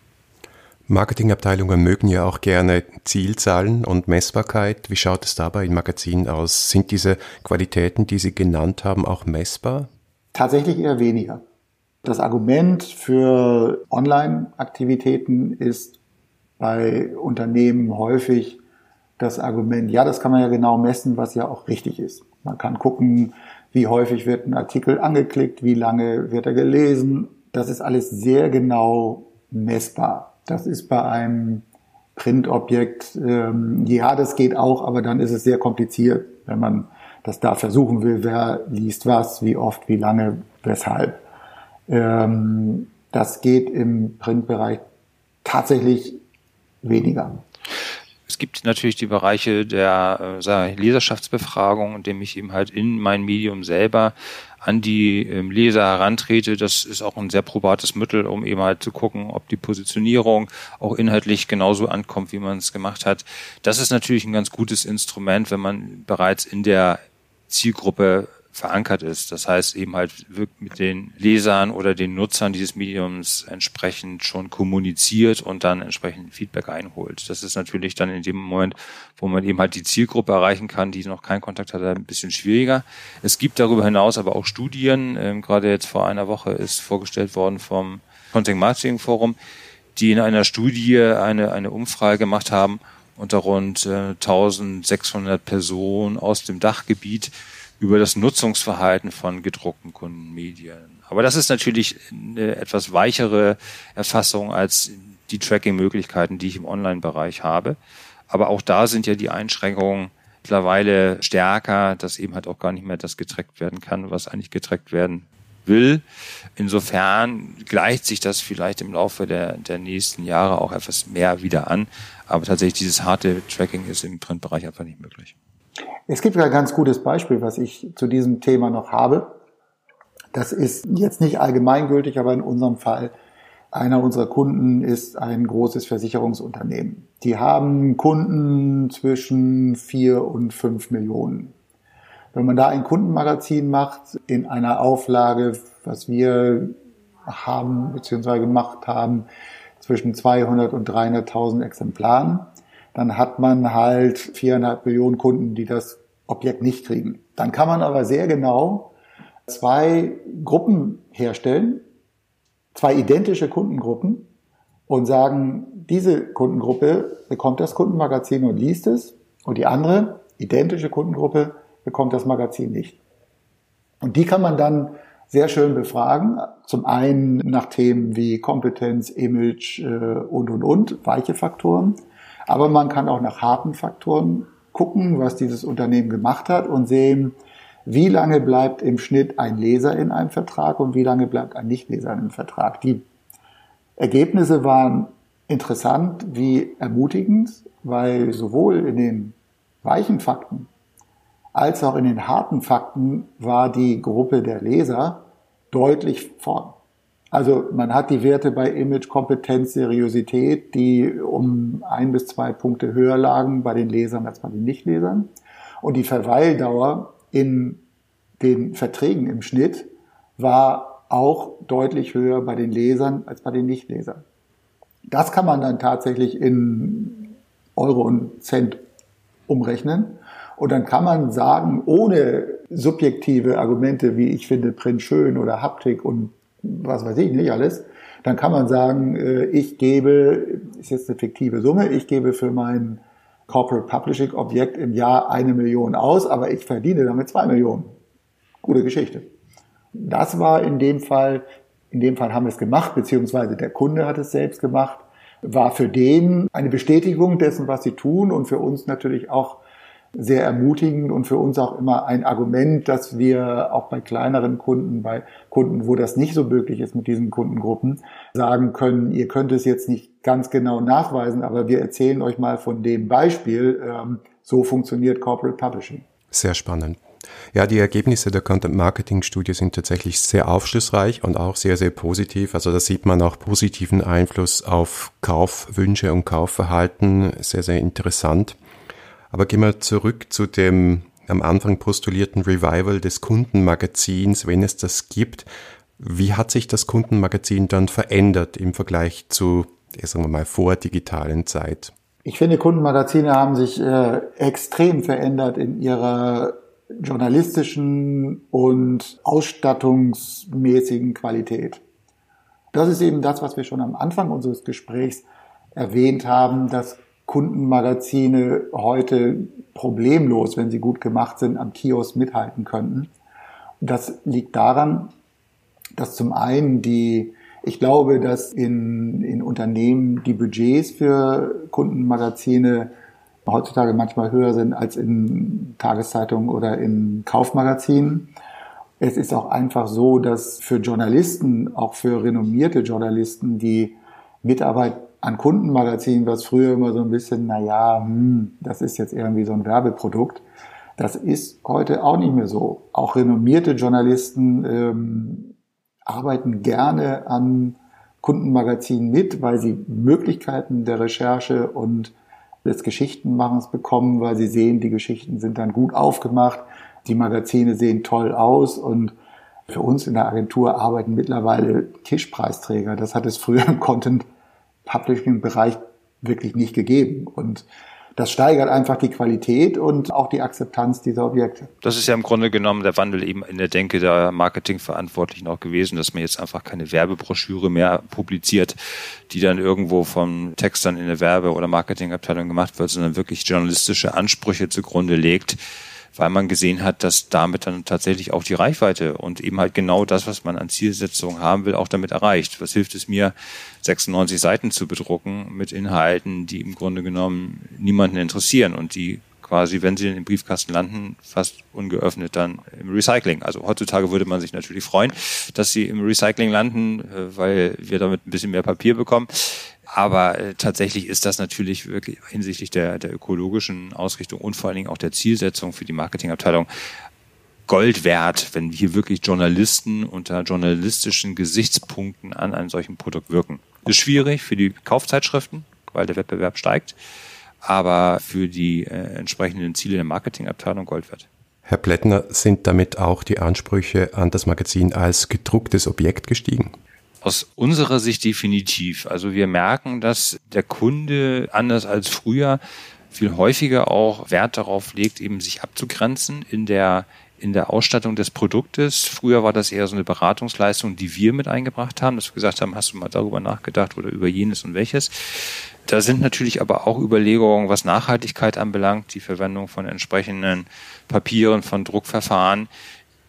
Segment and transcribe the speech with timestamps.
[0.86, 4.90] Marketingabteilungen mögen ja auch gerne Zielzahlen und Messbarkeit.
[4.90, 6.70] Wie schaut es dabei im Magazin aus?
[6.70, 9.88] Sind diese Qualitäten, die Sie genannt haben, auch messbar?
[10.32, 11.42] Tatsächlich eher weniger.
[12.02, 16.00] Das Argument für Online-Aktivitäten ist
[16.58, 18.58] bei Unternehmen häufig
[19.18, 22.24] das Argument, ja, das kann man ja genau messen, was ja auch richtig ist.
[22.42, 23.34] Man kann gucken,
[23.70, 27.28] wie häufig wird ein Artikel angeklickt, wie lange wird er gelesen.
[27.52, 30.31] Das ist alles sehr genau messbar.
[30.46, 31.62] Das ist bei einem
[32.14, 36.88] Printobjekt, ähm, ja, das geht auch, aber dann ist es sehr kompliziert, wenn man
[37.22, 41.20] dass da versuchen will, wer liest was, wie oft, wie lange, weshalb.
[41.88, 44.81] Ähm, das geht im Printbereich
[45.44, 46.14] tatsächlich
[46.83, 47.42] weniger.
[48.26, 53.62] Es gibt natürlich die Bereiche der äh, Leserschaftsbefragung, indem ich eben halt in mein Medium
[53.62, 54.14] selber
[54.64, 56.57] an die ähm, Leser herantrete.
[56.57, 60.51] Das ist auch ein sehr probates Mittel, um eben halt zu gucken, ob die Positionierung
[60.79, 63.25] auch inhaltlich genauso ankommt, wie man es gemacht hat.
[63.62, 67.01] Das ist natürlich ein ganz gutes Instrument, wenn man bereits in der
[67.48, 69.32] Zielgruppe verankert ist.
[69.32, 70.12] Das heißt eben halt
[70.60, 76.68] mit den Lesern oder den Nutzern dieses Mediums entsprechend schon kommuniziert und dann entsprechend Feedback
[76.68, 77.28] einholt.
[77.30, 78.74] Das ist natürlich dann in dem Moment,
[79.16, 82.30] wo man eben halt die Zielgruppe erreichen kann, die noch keinen Kontakt hat, ein bisschen
[82.30, 82.84] schwieriger.
[83.22, 87.34] Es gibt darüber hinaus aber auch Studien, ähm, gerade jetzt vor einer Woche ist vorgestellt
[87.34, 88.00] worden vom
[88.32, 89.34] Content Marketing Forum,
[89.98, 92.80] die in einer Studie eine, eine Umfrage gemacht haben
[93.16, 97.30] unter rund äh, 1600 Personen aus dem Dachgebiet
[97.82, 101.02] über das Nutzungsverhalten von gedruckten Kundenmedien.
[101.08, 103.58] Aber das ist natürlich eine etwas weichere
[103.96, 104.92] Erfassung als
[105.32, 107.74] die Tracking-Möglichkeiten, die ich im Online-Bereich habe.
[108.28, 110.12] Aber auch da sind ja die Einschränkungen
[110.44, 114.50] mittlerweile stärker, dass eben halt auch gar nicht mehr das getrackt werden kann, was eigentlich
[114.50, 115.26] getrackt werden
[115.66, 116.02] will.
[116.54, 121.68] Insofern gleicht sich das vielleicht im Laufe der, der nächsten Jahre auch etwas mehr wieder
[121.68, 121.88] an.
[122.28, 125.34] Aber tatsächlich dieses harte Tracking ist im Printbereich einfach nicht möglich.
[126.06, 129.34] Es gibt ein ganz gutes Beispiel, was ich zu diesem Thema noch habe.
[130.32, 133.10] Das ist jetzt nicht allgemeingültig, aber in unserem Fall
[133.70, 137.08] einer unserer Kunden ist ein großes Versicherungsunternehmen.
[137.22, 141.54] Die haben Kunden zwischen vier und fünf Millionen.
[142.34, 145.52] Wenn man da ein Kundenmagazin macht in einer Auflage,
[145.84, 146.70] was wir
[147.26, 148.40] haben bzw.
[148.40, 149.26] gemacht haben,
[149.80, 152.40] zwischen 200 und 300.000 Exemplaren,
[152.94, 157.20] dann hat man halt viereinhalb Millionen Kunden, die das Objekt nicht kriegen.
[157.37, 158.92] Dann kann man aber sehr genau
[159.46, 160.12] zwei
[160.44, 161.81] Gruppen herstellen,
[162.74, 164.26] zwei identische Kundengruppen
[164.87, 171.55] und sagen, diese Kundengruppe bekommt das Kundenmagazin und liest es und die andere identische Kundengruppe
[171.85, 173.00] bekommt das Magazin nicht.
[174.00, 174.90] Und die kann man dann
[175.28, 176.40] sehr schön befragen.
[176.66, 181.94] Zum einen nach Themen wie Kompetenz, Image äh, und, und, und, weiche Faktoren.
[182.46, 187.35] Aber man kann auch nach harten Faktoren gucken, was dieses Unternehmen gemacht hat und sehen,
[187.85, 191.66] wie lange bleibt im Schnitt ein Leser in einem Vertrag und wie lange bleibt ein
[191.66, 192.81] Nichtleser in einem Vertrag.
[192.81, 193.02] Die
[193.96, 195.09] Ergebnisse waren
[195.48, 197.50] interessant wie ermutigend,
[197.83, 199.35] weil sowohl in den
[199.83, 200.68] weichen Fakten
[201.52, 205.24] als auch in den harten Fakten war die Gruppe der Leser
[205.70, 206.71] deutlich vorn.
[207.32, 212.92] Also man hat die Werte bei Image, Kompetenz, Seriosität, die um ein bis zwei Punkte
[212.92, 215.30] höher lagen bei den Lesern als bei den Nichtlesern.
[215.80, 217.78] Und die Verweildauer in
[218.42, 219.86] den Verträgen im Schnitt
[220.36, 224.24] war auch deutlich höher bei den Lesern als bei den Nichtlesern.
[225.02, 227.36] Das kann man dann tatsächlich in
[227.76, 228.76] Euro und Cent
[229.46, 230.18] umrechnen.
[230.58, 236.04] Und dann kann man sagen, ohne subjektive Argumente, wie ich finde Print schön oder Haptik
[236.04, 236.28] und
[236.62, 237.85] was weiß ich nicht alles,
[238.22, 242.51] dann kann man sagen, äh, ich gebe, ist jetzt eine fiktive Summe, ich gebe für
[242.51, 243.01] mein
[243.46, 247.85] Corporate Publishing Objekt im Jahr eine Million aus, aber ich verdiene damit zwei Millionen.
[248.62, 249.22] Gute Geschichte.
[249.92, 251.42] Das war in dem Fall,
[251.90, 254.98] in dem Fall haben wir es gemacht, beziehungsweise der Kunde hat es selbst gemacht,
[255.42, 259.59] war für den eine Bestätigung dessen, was sie tun und für uns natürlich auch
[260.14, 265.03] sehr ermutigend und für uns auch immer ein Argument, dass wir auch bei kleineren Kunden,
[265.03, 268.01] bei Kunden, wo das nicht so möglich ist mit diesen Kundengruppen,
[268.35, 272.59] sagen können, ihr könnt es jetzt nicht ganz genau nachweisen, aber wir erzählen euch mal
[272.59, 276.05] von dem Beispiel, ähm, so funktioniert Corporate Publishing.
[276.31, 276.98] Sehr spannend.
[277.55, 281.90] Ja, die Ergebnisse der Content Marketing Studie sind tatsächlich sehr aufschlussreich und auch sehr, sehr
[281.90, 282.55] positiv.
[282.55, 287.33] Also da sieht man auch positiven Einfluss auf Kaufwünsche und Kaufverhalten.
[287.40, 288.57] Sehr, sehr interessant.
[289.32, 295.08] Aber gehen wir zurück zu dem am Anfang postulierten Revival des Kundenmagazins, wenn es das
[295.08, 295.46] gibt.
[295.98, 299.64] Wie hat sich das Kundenmagazin dann verändert im Vergleich zu,
[300.02, 301.94] sagen wir mal, vor digitalen Zeit?
[302.24, 306.54] Ich finde, Kundenmagazine haben sich äh, extrem verändert in ihrer
[307.00, 311.80] journalistischen und ausstattungsmäßigen Qualität.
[312.72, 315.24] Das ist eben das, was wir schon am Anfang unseres Gesprächs
[315.74, 316.98] erwähnt haben, dass
[317.32, 323.08] Kundenmagazine heute problemlos, wenn sie gut gemacht sind, am Kiosk mithalten könnten.
[323.80, 325.08] Das liegt daran,
[325.96, 332.90] dass zum einen die, ich glaube, dass in, in Unternehmen die Budgets für Kundenmagazine
[333.46, 338.28] heutzutage manchmal höher sind als in Tageszeitungen oder in Kaufmagazinen.
[339.00, 343.96] Es ist auch einfach so, dass für Journalisten, auch für renommierte Journalisten, die
[344.42, 349.12] Mitarbeit an Kundenmagazinen, was früher immer so ein bisschen, na ja, hm, das ist jetzt
[349.12, 350.42] irgendwie so ein Werbeprodukt.
[350.96, 352.88] Das ist heute auch nicht mehr so.
[352.92, 355.54] Auch renommierte Journalisten ähm,
[356.04, 357.76] arbeiten gerne an
[358.20, 362.12] Kundenmagazinen mit, weil sie Möglichkeiten der Recherche und
[362.64, 366.61] des Geschichtenmachens bekommen, weil sie sehen, die Geschichten sind dann gut aufgemacht,
[367.06, 369.14] die Magazine sehen toll aus und
[369.68, 372.96] für uns in der Agentur arbeiten mittlerweile Tischpreisträger.
[372.96, 374.24] Das hat es früher im Content
[374.92, 375.78] Publishing Bereich
[376.20, 377.64] wirklich nicht gegeben und
[378.14, 381.68] das steigert einfach die Qualität und auch die Akzeptanz dieser Objekte.
[381.81, 385.61] Das ist ja im Grunde genommen der Wandel eben in der Denke der Marketingverantwortlichen auch
[385.61, 388.76] gewesen, dass man jetzt einfach keine Werbebroschüre mehr publiziert,
[389.31, 394.12] die dann irgendwo vom Textern in der Werbe- oder Marketingabteilung gemacht wird, sondern wirklich journalistische
[394.12, 395.57] Ansprüche zugrunde legt
[396.16, 400.05] weil man gesehen hat, dass damit dann tatsächlich auch die Reichweite und eben halt genau
[400.05, 402.61] das, was man an Zielsetzungen haben will, auch damit erreicht.
[402.61, 403.35] Was hilft es mir,
[403.83, 409.20] 96 Seiten zu bedrucken mit Inhalten, die im Grunde genommen niemanden interessieren und die
[409.53, 413.42] quasi, wenn sie in den Briefkasten landen, fast ungeöffnet dann im Recycling.
[413.42, 415.12] Also heutzutage würde man sich natürlich freuen,
[415.53, 419.29] dass sie im Recycling landen, äh, weil wir damit ein bisschen mehr Papier bekommen.
[419.94, 424.76] Aber äh, tatsächlich ist das natürlich wirklich hinsichtlich der, der ökologischen Ausrichtung und vor allen
[424.76, 426.66] Dingen auch der Zielsetzung für die Marketingabteilung
[427.66, 433.61] Gold wert, wenn hier wirklich Journalisten unter journalistischen Gesichtspunkten an einem solchen Produkt wirken.
[433.87, 436.94] Ist schwierig für die Kaufzeitschriften, weil der Wettbewerb steigt,
[437.61, 441.28] aber für die äh, entsprechenden Ziele der Marketingabteilung Gold wert.
[441.61, 446.72] Herr Plättner, sind damit auch die Ansprüche an das Magazin als gedrucktes Objekt gestiegen?
[447.22, 449.06] Aus unserer Sicht definitiv.
[449.06, 452.58] Also wir merken, dass der Kunde anders als früher
[453.11, 457.06] viel häufiger auch Wert darauf legt, eben sich abzugrenzen in der
[457.42, 459.04] in der Ausstattung des Produktes.
[459.04, 462.61] Früher war das eher so eine Beratungsleistung, die wir mit eingebracht haben, dass wir gesagt
[462.61, 465.11] haben, hast du mal darüber nachgedacht oder über jenes und welches.
[465.87, 470.66] Da sind natürlich aber auch Überlegungen, was Nachhaltigkeit anbelangt, die Verwendung von entsprechenden
[471.08, 472.68] Papieren, von Druckverfahren,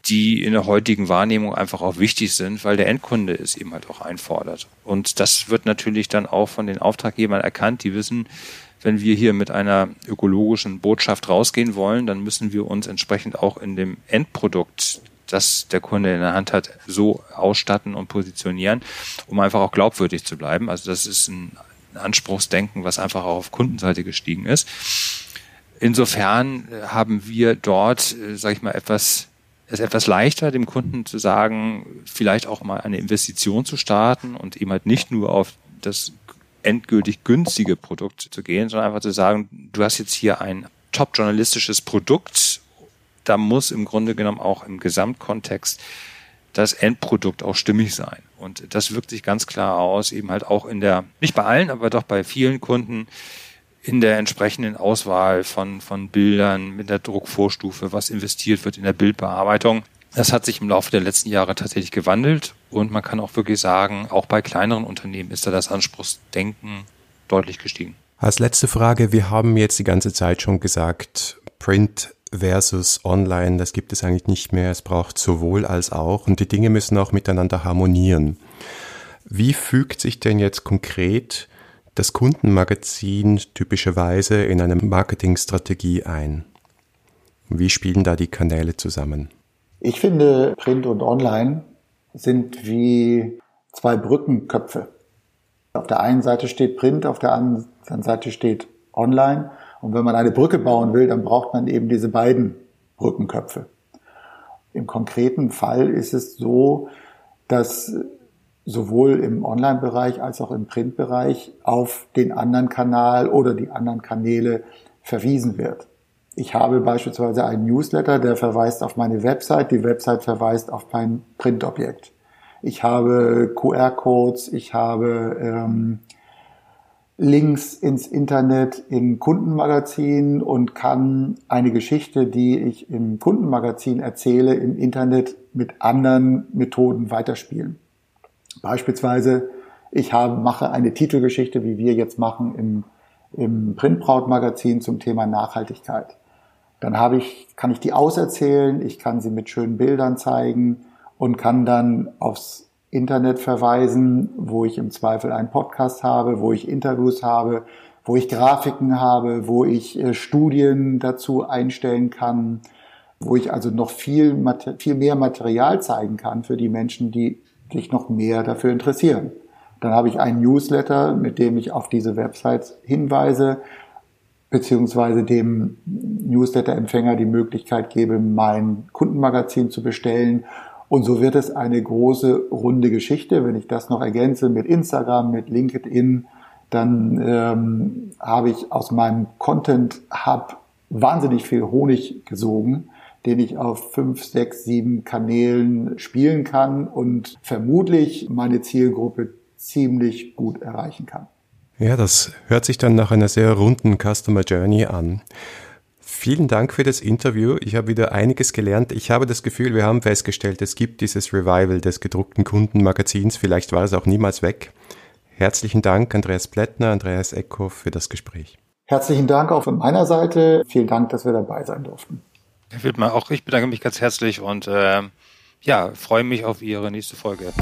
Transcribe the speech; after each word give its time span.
die 0.06 0.44
in 0.44 0.52
der 0.52 0.66
heutigen 0.66 1.08
Wahrnehmung 1.08 1.56
einfach 1.56 1.82
auch 1.82 1.98
wichtig 1.98 2.36
sind, 2.36 2.66
weil 2.66 2.76
der 2.76 2.88
Endkunde 2.88 3.34
es 3.34 3.56
eben 3.56 3.72
halt 3.72 3.90
auch 3.90 4.02
einfordert. 4.02 4.68
Und 4.84 5.20
das 5.20 5.50
wird 5.50 5.66
natürlich 5.66 6.10
dann 6.10 6.26
auch 6.26 6.50
von 6.50 6.68
den 6.68 6.80
Auftraggebern 6.80 7.42
erkannt, 7.42 7.84
die 7.84 7.94
wissen, 7.94 8.28
wenn 8.82 9.00
wir 9.00 9.16
hier 9.16 9.32
mit 9.32 9.50
einer 9.50 9.90
ökologischen 10.08 10.80
Botschaft 10.80 11.30
rausgehen 11.30 11.76
wollen, 11.76 12.06
dann 12.06 12.22
müssen 12.22 12.52
wir 12.52 12.68
uns 12.68 12.88
entsprechend 12.88 13.40
auch 13.40 13.58
in 13.58 13.78
dem 13.78 13.98
Endprodukt, 14.08 15.02
das 15.28 15.70
der 15.70 15.80
Kunde 15.80 16.14
in 16.14 16.20
der 16.20 16.34
Hand 16.34 16.52
hat, 16.52 16.78
so 16.86 17.24
ausstatten 17.34 17.96
und 17.96 18.08
positionieren, 18.08 18.82
um 19.28 19.40
einfach 19.40 19.62
auch 19.62 19.72
glaubwürdig 19.72 20.26
zu 20.26 20.38
bleiben. 20.38 20.70
Also 20.70 20.92
das 20.92 21.06
ist 21.06 21.30
ein 21.30 21.56
Anspruchsdenken, 21.94 22.84
was 22.84 23.00
einfach 23.00 23.24
auch 23.24 23.38
auf 23.38 23.52
Kundenseite 23.52 24.04
gestiegen 24.04 24.46
ist. 24.46 24.68
Insofern 25.80 26.68
haben 26.88 27.26
wir 27.26 27.56
dort, 27.56 28.16
äh, 28.18 28.36
sage 28.36 28.56
ich 28.56 28.62
mal, 28.62 28.72
etwas 28.72 29.28
es 29.68 29.80
etwas 29.80 30.08
leichter, 30.08 30.52
dem 30.52 30.66
Kunden 30.66 31.06
zu 31.06 31.18
sagen, 31.18 32.02
vielleicht 32.06 32.48
auch 32.48 32.62
mal 32.64 32.82
eine 32.82 32.98
Investition 32.98 33.66
zu 33.66 33.78
starten 33.78 34.36
und 34.36 34.58
eben 34.58 34.72
halt 34.72 34.86
nicht 34.86 35.12
nur 35.12 35.30
auf 35.30 35.54
das 35.82 36.12
endgültig 36.64 37.24
günstige 37.24 37.76
Produkt 37.76 38.28
zu 38.32 38.44
gehen, 38.44 38.70
sondern 38.70 38.88
einfach 38.88 39.02
zu 39.02 39.12
sagen, 39.12 39.50
du 39.74 39.84
hast 39.84 39.98
jetzt 39.98 40.14
hier 40.14 40.42
ein 40.42 40.68
top 40.92 41.18
journalistisches 41.18 41.82
Produkt. 41.82 42.62
Da 43.24 43.38
muss 43.38 43.72
im 43.72 43.86
Grunde 43.86 44.16
genommen 44.16 44.40
auch 44.40 44.64
im 44.64 44.80
Gesamtkontext 44.80 45.82
das 46.54 46.74
Endprodukt 46.74 47.44
auch 47.44 47.56
stimmig 47.56 47.96
sein. 47.96 48.22
Und 48.38 48.76
das 48.76 48.94
wirkt 48.94 49.10
sich 49.10 49.24
ganz 49.24 49.48
klar 49.48 49.78
aus, 49.78 50.12
eben 50.12 50.30
halt 50.30 50.46
auch 50.46 50.66
in 50.66 50.82
der, 50.82 51.06
nicht 51.20 51.34
bei 51.34 51.44
allen, 51.44 51.70
aber 51.70 51.90
doch 51.90 52.04
bei 52.04 52.24
vielen 52.24 52.62
Kunden, 52.62 53.08
in 53.84 54.00
der 54.00 54.18
entsprechenden 54.18 54.78
Auswahl 54.78 55.44
von, 55.44 55.82
von 55.82 56.08
Bildern 56.08 56.70
mit 56.72 56.90
der 56.90 57.00
Druckvorstufe, 57.00 57.92
was 57.92 58.10
investiert 58.10 58.64
wird 58.64 58.78
in 58.78 58.84
der 58.84 58.94
Bildbearbeitung. 58.94 59.84
Das 60.16 60.32
hat 60.32 60.46
sich 60.46 60.62
im 60.62 60.70
Laufe 60.70 60.90
der 60.92 61.02
letzten 61.02 61.30
Jahre 61.30 61.54
tatsächlich 61.56 61.92
gewandelt 61.92 62.54
und 62.70 62.92
man 62.92 63.04
kann 63.04 63.20
auch 63.20 63.36
wirklich 63.36 63.60
sagen, 63.60 64.08
auch 64.10 64.26
bei 64.26 64.42
kleineren 64.42 64.86
Unternehmen 64.86 65.32
ist 65.32 65.46
da 65.46 65.52
das 65.52 65.70
Anspruchsdenken 65.70 66.86
deutlich 67.28 67.60
gestiegen. 67.60 67.96
Als 68.18 68.40
letzte 68.40 68.68
Frage, 68.68 69.12
wir 69.12 69.30
haben 69.30 69.58
jetzt 69.58 69.80
die 69.80 69.84
ganze 69.84 70.14
Zeit 70.14 70.42
schon 70.42 70.62
gesagt, 70.62 71.42
Print 71.60 72.14
versus 72.32 73.04
Online, 73.04 73.58
das 73.58 73.74
gibt 73.74 73.92
es 73.92 74.04
eigentlich 74.04 74.28
nicht 74.28 74.54
mehr. 74.54 74.72
Es 74.72 74.82
braucht 74.82 75.18
sowohl 75.18 75.66
als 75.66 75.92
auch 75.92 76.28
und 76.28 76.40
die 76.40 76.48
Dinge 76.48 76.70
müssen 76.70 76.98
auch 76.98 77.12
miteinander 77.12 77.64
harmonieren. 77.64 78.38
Wie 79.26 79.54
fügt 79.54 80.00
sich 80.00 80.20
denn 80.20 80.40
jetzt 80.40 80.64
konkret 80.64 81.48
das 81.96 82.14
Kundenmagazin 82.14 83.40
typischerweise 83.54 84.44
in 84.44 84.62
eine 84.62 84.76
Marketingstrategie 84.76 86.04
ein? 86.04 86.46
Wie 87.50 87.70
spielen 87.70 88.04
da 88.04 88.16
die 88.16 88.28
Kanäle 88.28 88.78
zusammen? 88.78 89.30
Ich 89.80 90.00
finde, 90.00 90.56
Print 90.58 90.86
und 90.86 91.02
Online 91.02 91.64
sind 92.14 92.66
wie 92.66 93.40
zwei 93.74 93.98
Brückenköpfe. 93.98 94.88
Auf 95.74 95.88
der 95.88 96.00
einen 96.00 96.22
Seite 96.22 96.48
steht 96.48 96.78
Print, 96.78 97.06
auf 97.06 97.20
der 97.20 97.34
anderen 97.34 98.04
Seite 98.04 98.32
steht 98.32 98.68
Online. 98.94 99.52
Und 99.82 99.94
wenn 99.94 100.06
man 100.06 100.16
eine 100.16 100.32
Brücke 100.32 100.60
bauen 100.60 100.94
will, 100.94 101.08
dann 101.08 101.24
braucht 101.24 101.54
man 101.54 101.68
eben 101.68 101.90
diese 101.90 102.10
beiden 102.10 102.56
Brückenköpfe. 102.98 103.66
Im 104.72 104.88
konkreten 104.88 105.52
Fall 105.52 105.90
ist 105.90 106.14
es 106.14 106.38
so, 106.38 106.90
dass 107.48 107.94
sowohl 108.66 109.20
im 109.20 109.44
Online-Bereich 109.44 110.22
als 110.22 110.42
auch 110.42 110.52
im 110.52 110.68
Print-Bereich 110.68 111.54
auf 111.64 112.08
den 112.16 112.32
anderen 112.32 112.70
Kanal 112.70 113.28
oder 113.28 113.54
die 113.54 113.70
anderen 113.70 114.02
Kanäle 114.02 114.64
verwiesen 115.02 115.58
wird. 115.58 115.88
Ich 116.36 116.56
habe 116.56 116.80
beispielsweise 116.80 117.46
einen 117.46 117.66
Newsletter, 117.66 118.20
der 118.20 118.36
verweist 118.36 118.82
auf 118.82 118.98
meine 118.98 119.22
Website, 119.22 119.72
die 119.72 119.84
Website 119.84 120.24
verweist 120.24 120.72
auf 120.72 120.88
mein 120.92 121.22
Printobjekt. 121.38 122.12
Ich 122.62 122.82
habe 122.82 123.52
QR-Codes, 123.56 124.52
ich 124.54 124.74
habe 124.74 125.38
ähm, 125.40 126.00
Links 127.18 127.76
ins 127.76 128.08
Internet 128.08 128.80
in 128.90 129.20
Kundenmagazinen 129.20 130.42
und 130.42 130.74
kann 130.74 131.36
eine 131.48 131.72
Geschichte, 131.72 132.26
die 132.26 132.60
ich 132.60 132.90
im 132.90 133.20
Kundenmagazin 133.20 134.00
erzähle, 134.00 134.56
im 134.56 134.78
Internet 134.78 135.36
mit 135.54 135.76
anderen 135.80 136.48
Methoden 136.54 137.12
weiterspielen. 137.12 137.78
Beispielsweise, 138.64 139.50
ich 139.92 140.14
habe, 140.14 140.40
mache 140.40 140.72
eine 140.72 140.94
Titelgeschichte, 140.94 141.64
wie 141.64 141.78
wir 141.78 141.94
jetzt 141.94 142.18
machen 142.18 142.56
im, 142.56 142.84
im 143.34 143.76
Printbraut-Magazin 143.76 144.80
zum 144.80 145.00
Thema 145.00 145.28
Nachhaltigkeit. 145.28 146.18
Dann 146.80 146.98
habe 146.98 147.18
ich, 147.18 147.48
kann 147.58 147.72
ich 147.72 147.82
die 147.82 147.94
auserzählen, 147.94 148.82
ich 148.82 149.00
kann 149.00 149.20
sie 149.20 149.32
mit 149.32 149.50
schönen 149.50 149.78
Bildern 149.78 150.18
zeigen 150.18 150.86
und 151.18 151.38
kann 151.38 151.66
dann 151.66 152.10
aufs 152.20 152.70
Internet 152.90 153.40
verweisen, 153.40 154.30
wo 154.38 154.64
ich 154.64 154.78
im 154.78 154.92
Zweifel 154.92 155.34
einen 155.34 155.50
Podcast 155.50 156.02
habe, 156.02 156.40
wo 156.40 156.54
ich 156.54 156.68
Interviews 156.68 157.22
habe, 157.22 157.64
wo 158.06 158.16
ich 158.16 158.30
Grafiken 158.30 159.02
habe, 159.02 159.46
wo 159.46 159.66
ich 159.66 160.00
äh, 160.00 160.14
Studien 160.14 161.00
dazu 161.00 161.48
einstellen 161.48 162.12
kann, 162.12 162.62
wo 163.20 163.36
ich 163.36 163.52
also 163.52 163.72
noch 163.72 163.90
viel, 163.90 164.42
viel 164.78 164.96
mehr 164.96 165.16
Material 165.16 165.82
zeigen 165.82 166.16
kann 166.16 166.44
für 166.44 166.56
die 166.56 166.70
Menschen, 166.70 167.12
die 167.12 167.43
sich 167.74 167.92
noch 167.92 168.10
mehr 168.10 168.44
dafür 168.44 168.72
interessieren. 168.72 169.32
Dann 169.82 169.92
habe 169.92 170.08
ich 170.08 170.20
einen 170.20 170.42
Newsletter, 170.42 171.14
mit 171.14 171.40
dem 171.40 171.58
ich 171.58 171.72
auf 171.72 171.90
diese 171.90 172.16
Websites 172.16 172.78
hinweise, 172.84 173.58
beziehungsweise 174.50 175.24
dem 175.24 175.78
Newsletter-Empfänger 175.86 177.16
die 177.16 177.26
Möglichkeit 177.26 177.90
gebe, 177.90 178.20
mein 178.20 178.84
Kundenmagazin 178.94 179.72
zu 179.72 179.84
bestellen. 179.84 180.46
Und 180.90 181.04
so 181.04 181.22
wird 181.22 181.36
es 181.36 181.54
eine 181.56 181.82
große 181.82 182.50
runde 182.52 182.92
Geschichte. 182.92 183.44
Wenn 183.44 183.56
ich 183.56 183.68
das 183.68 183.90
noch 183.90 184.02
ergänze 184.02 184.50
mit 184.50 184.68
Instagram, 184.68 185.32
mit 185.32 185.50
LinkedIn, 185.50 186.28
dann 186.70 187.22
ähm, 187.26 188.12
habe 188.20 188.52
ich 188.52 188.72
aus 188.72 188.92
meinem 188.92 189.28
Content 189.38 190.02
Hub 190.26 190.58
wahnsinnig 190.90 191.48
viel 191.48 191.64
Honig 191.64 192.24
gesogen, 192.26 192.90
den 193.26 193.40
ich 193.40 193.58
auf 193.58 193.94
fünf, 193.94 194.24
sechs, 194.24 194.66
sieben 194.66 195.04
Kanälen 195.04 195.98
spielen 195.98 196.44
kann 196.44 196.88
und 196.88 197.38
vermutlich 197.42 198.28
meine 198.30 198.62
Zielgruppe 198.62 199.34
ziemlich 199.56 200.36
gut 200.36 200.62
erreichen 200.62 201.06
kann. 201.06 201.28
Ja, 201.80 201.96
das 201.96 202.32
hört 202.48 202.66
sich 202.66 202.78
dann 202.78 202.96
nach 202.96 203.12
einer 203.12 203.28
sehr 203.28 203.54
runden 203.54 203.98
Customer 203.98 204.42
Journey 204.42 204.86
an. 204.86 205.22
Vielen 206.00 206.48
Dank 206.48 206.72
für 206.72 206.84
das 206.84 207.02
Interview. 207.02 207.58
Ich 207.60 207.76
habe 207.76 207.88
wieder 207.88 208.14
einiges 208.14 208.54
gelernt. 208.54 208.92
Ich 208.92 209.12
habe 209.12 209.26
das 209.26 209.44
Gefühl, 209.44 209.74
wir 209.74 209.84
haben 209.84 210.02
festgestellt, 210.02 210.62
es 210.62 210.76
gibt 210.76 211.02
dieses 211.02 211.34
Revival 211.34 211.82
des 211.82 212.00
gedruckten 212.00 212.44
Kundenmagazins. 212.44 213.36
Vielleicht 213.36 213.72
war 213.72 213.84
es 213.84 213.94
auch 213.94 214.06
niemals 214.06 214.42
weg. 214.42 214.72
Herzlichen 215.36 215.82
Dank, 215.82 216.14
Andreas 216.14 216.48
Plättner, 216.48 216.92
Andreas 216.92 217.34
Eckhoff, 217.34 217.74
für 217.74 217.92
das 217.92 218.08
Gespräch. 218.08 218.58
Herzlichen 218.86 219.28
Dank 219.28 219.52
auch 219.52 219.64
von 219.64 219.78
meiner 219.78 220.06
Seite. 220.06 220.64
Vielen 220.68 220.88
Dank, 220.88 221.10
dass 221.10 221.26
wir 221.26 221.34
dabei 221.34 221.64
sein 221.64 221.84
durften. 221.84 222.22
Herr 222.74 222.80
auch 223.14 223.30
ich 223.30 223.46
bedanke 223.46 223.68
mich 223.68 223.82
ganz 223.82 224.02
herzlich 224.02 224.42
und 224.42 224.66
äh, 224.68 225.04
ja, 225.62 225.92
freue 225.94 226.24
mich 226.24 226.44
auf 226.44 226.64
Ihre 226.64 226.90
nächste 226.90 227.16
Folge. 227.16 227.54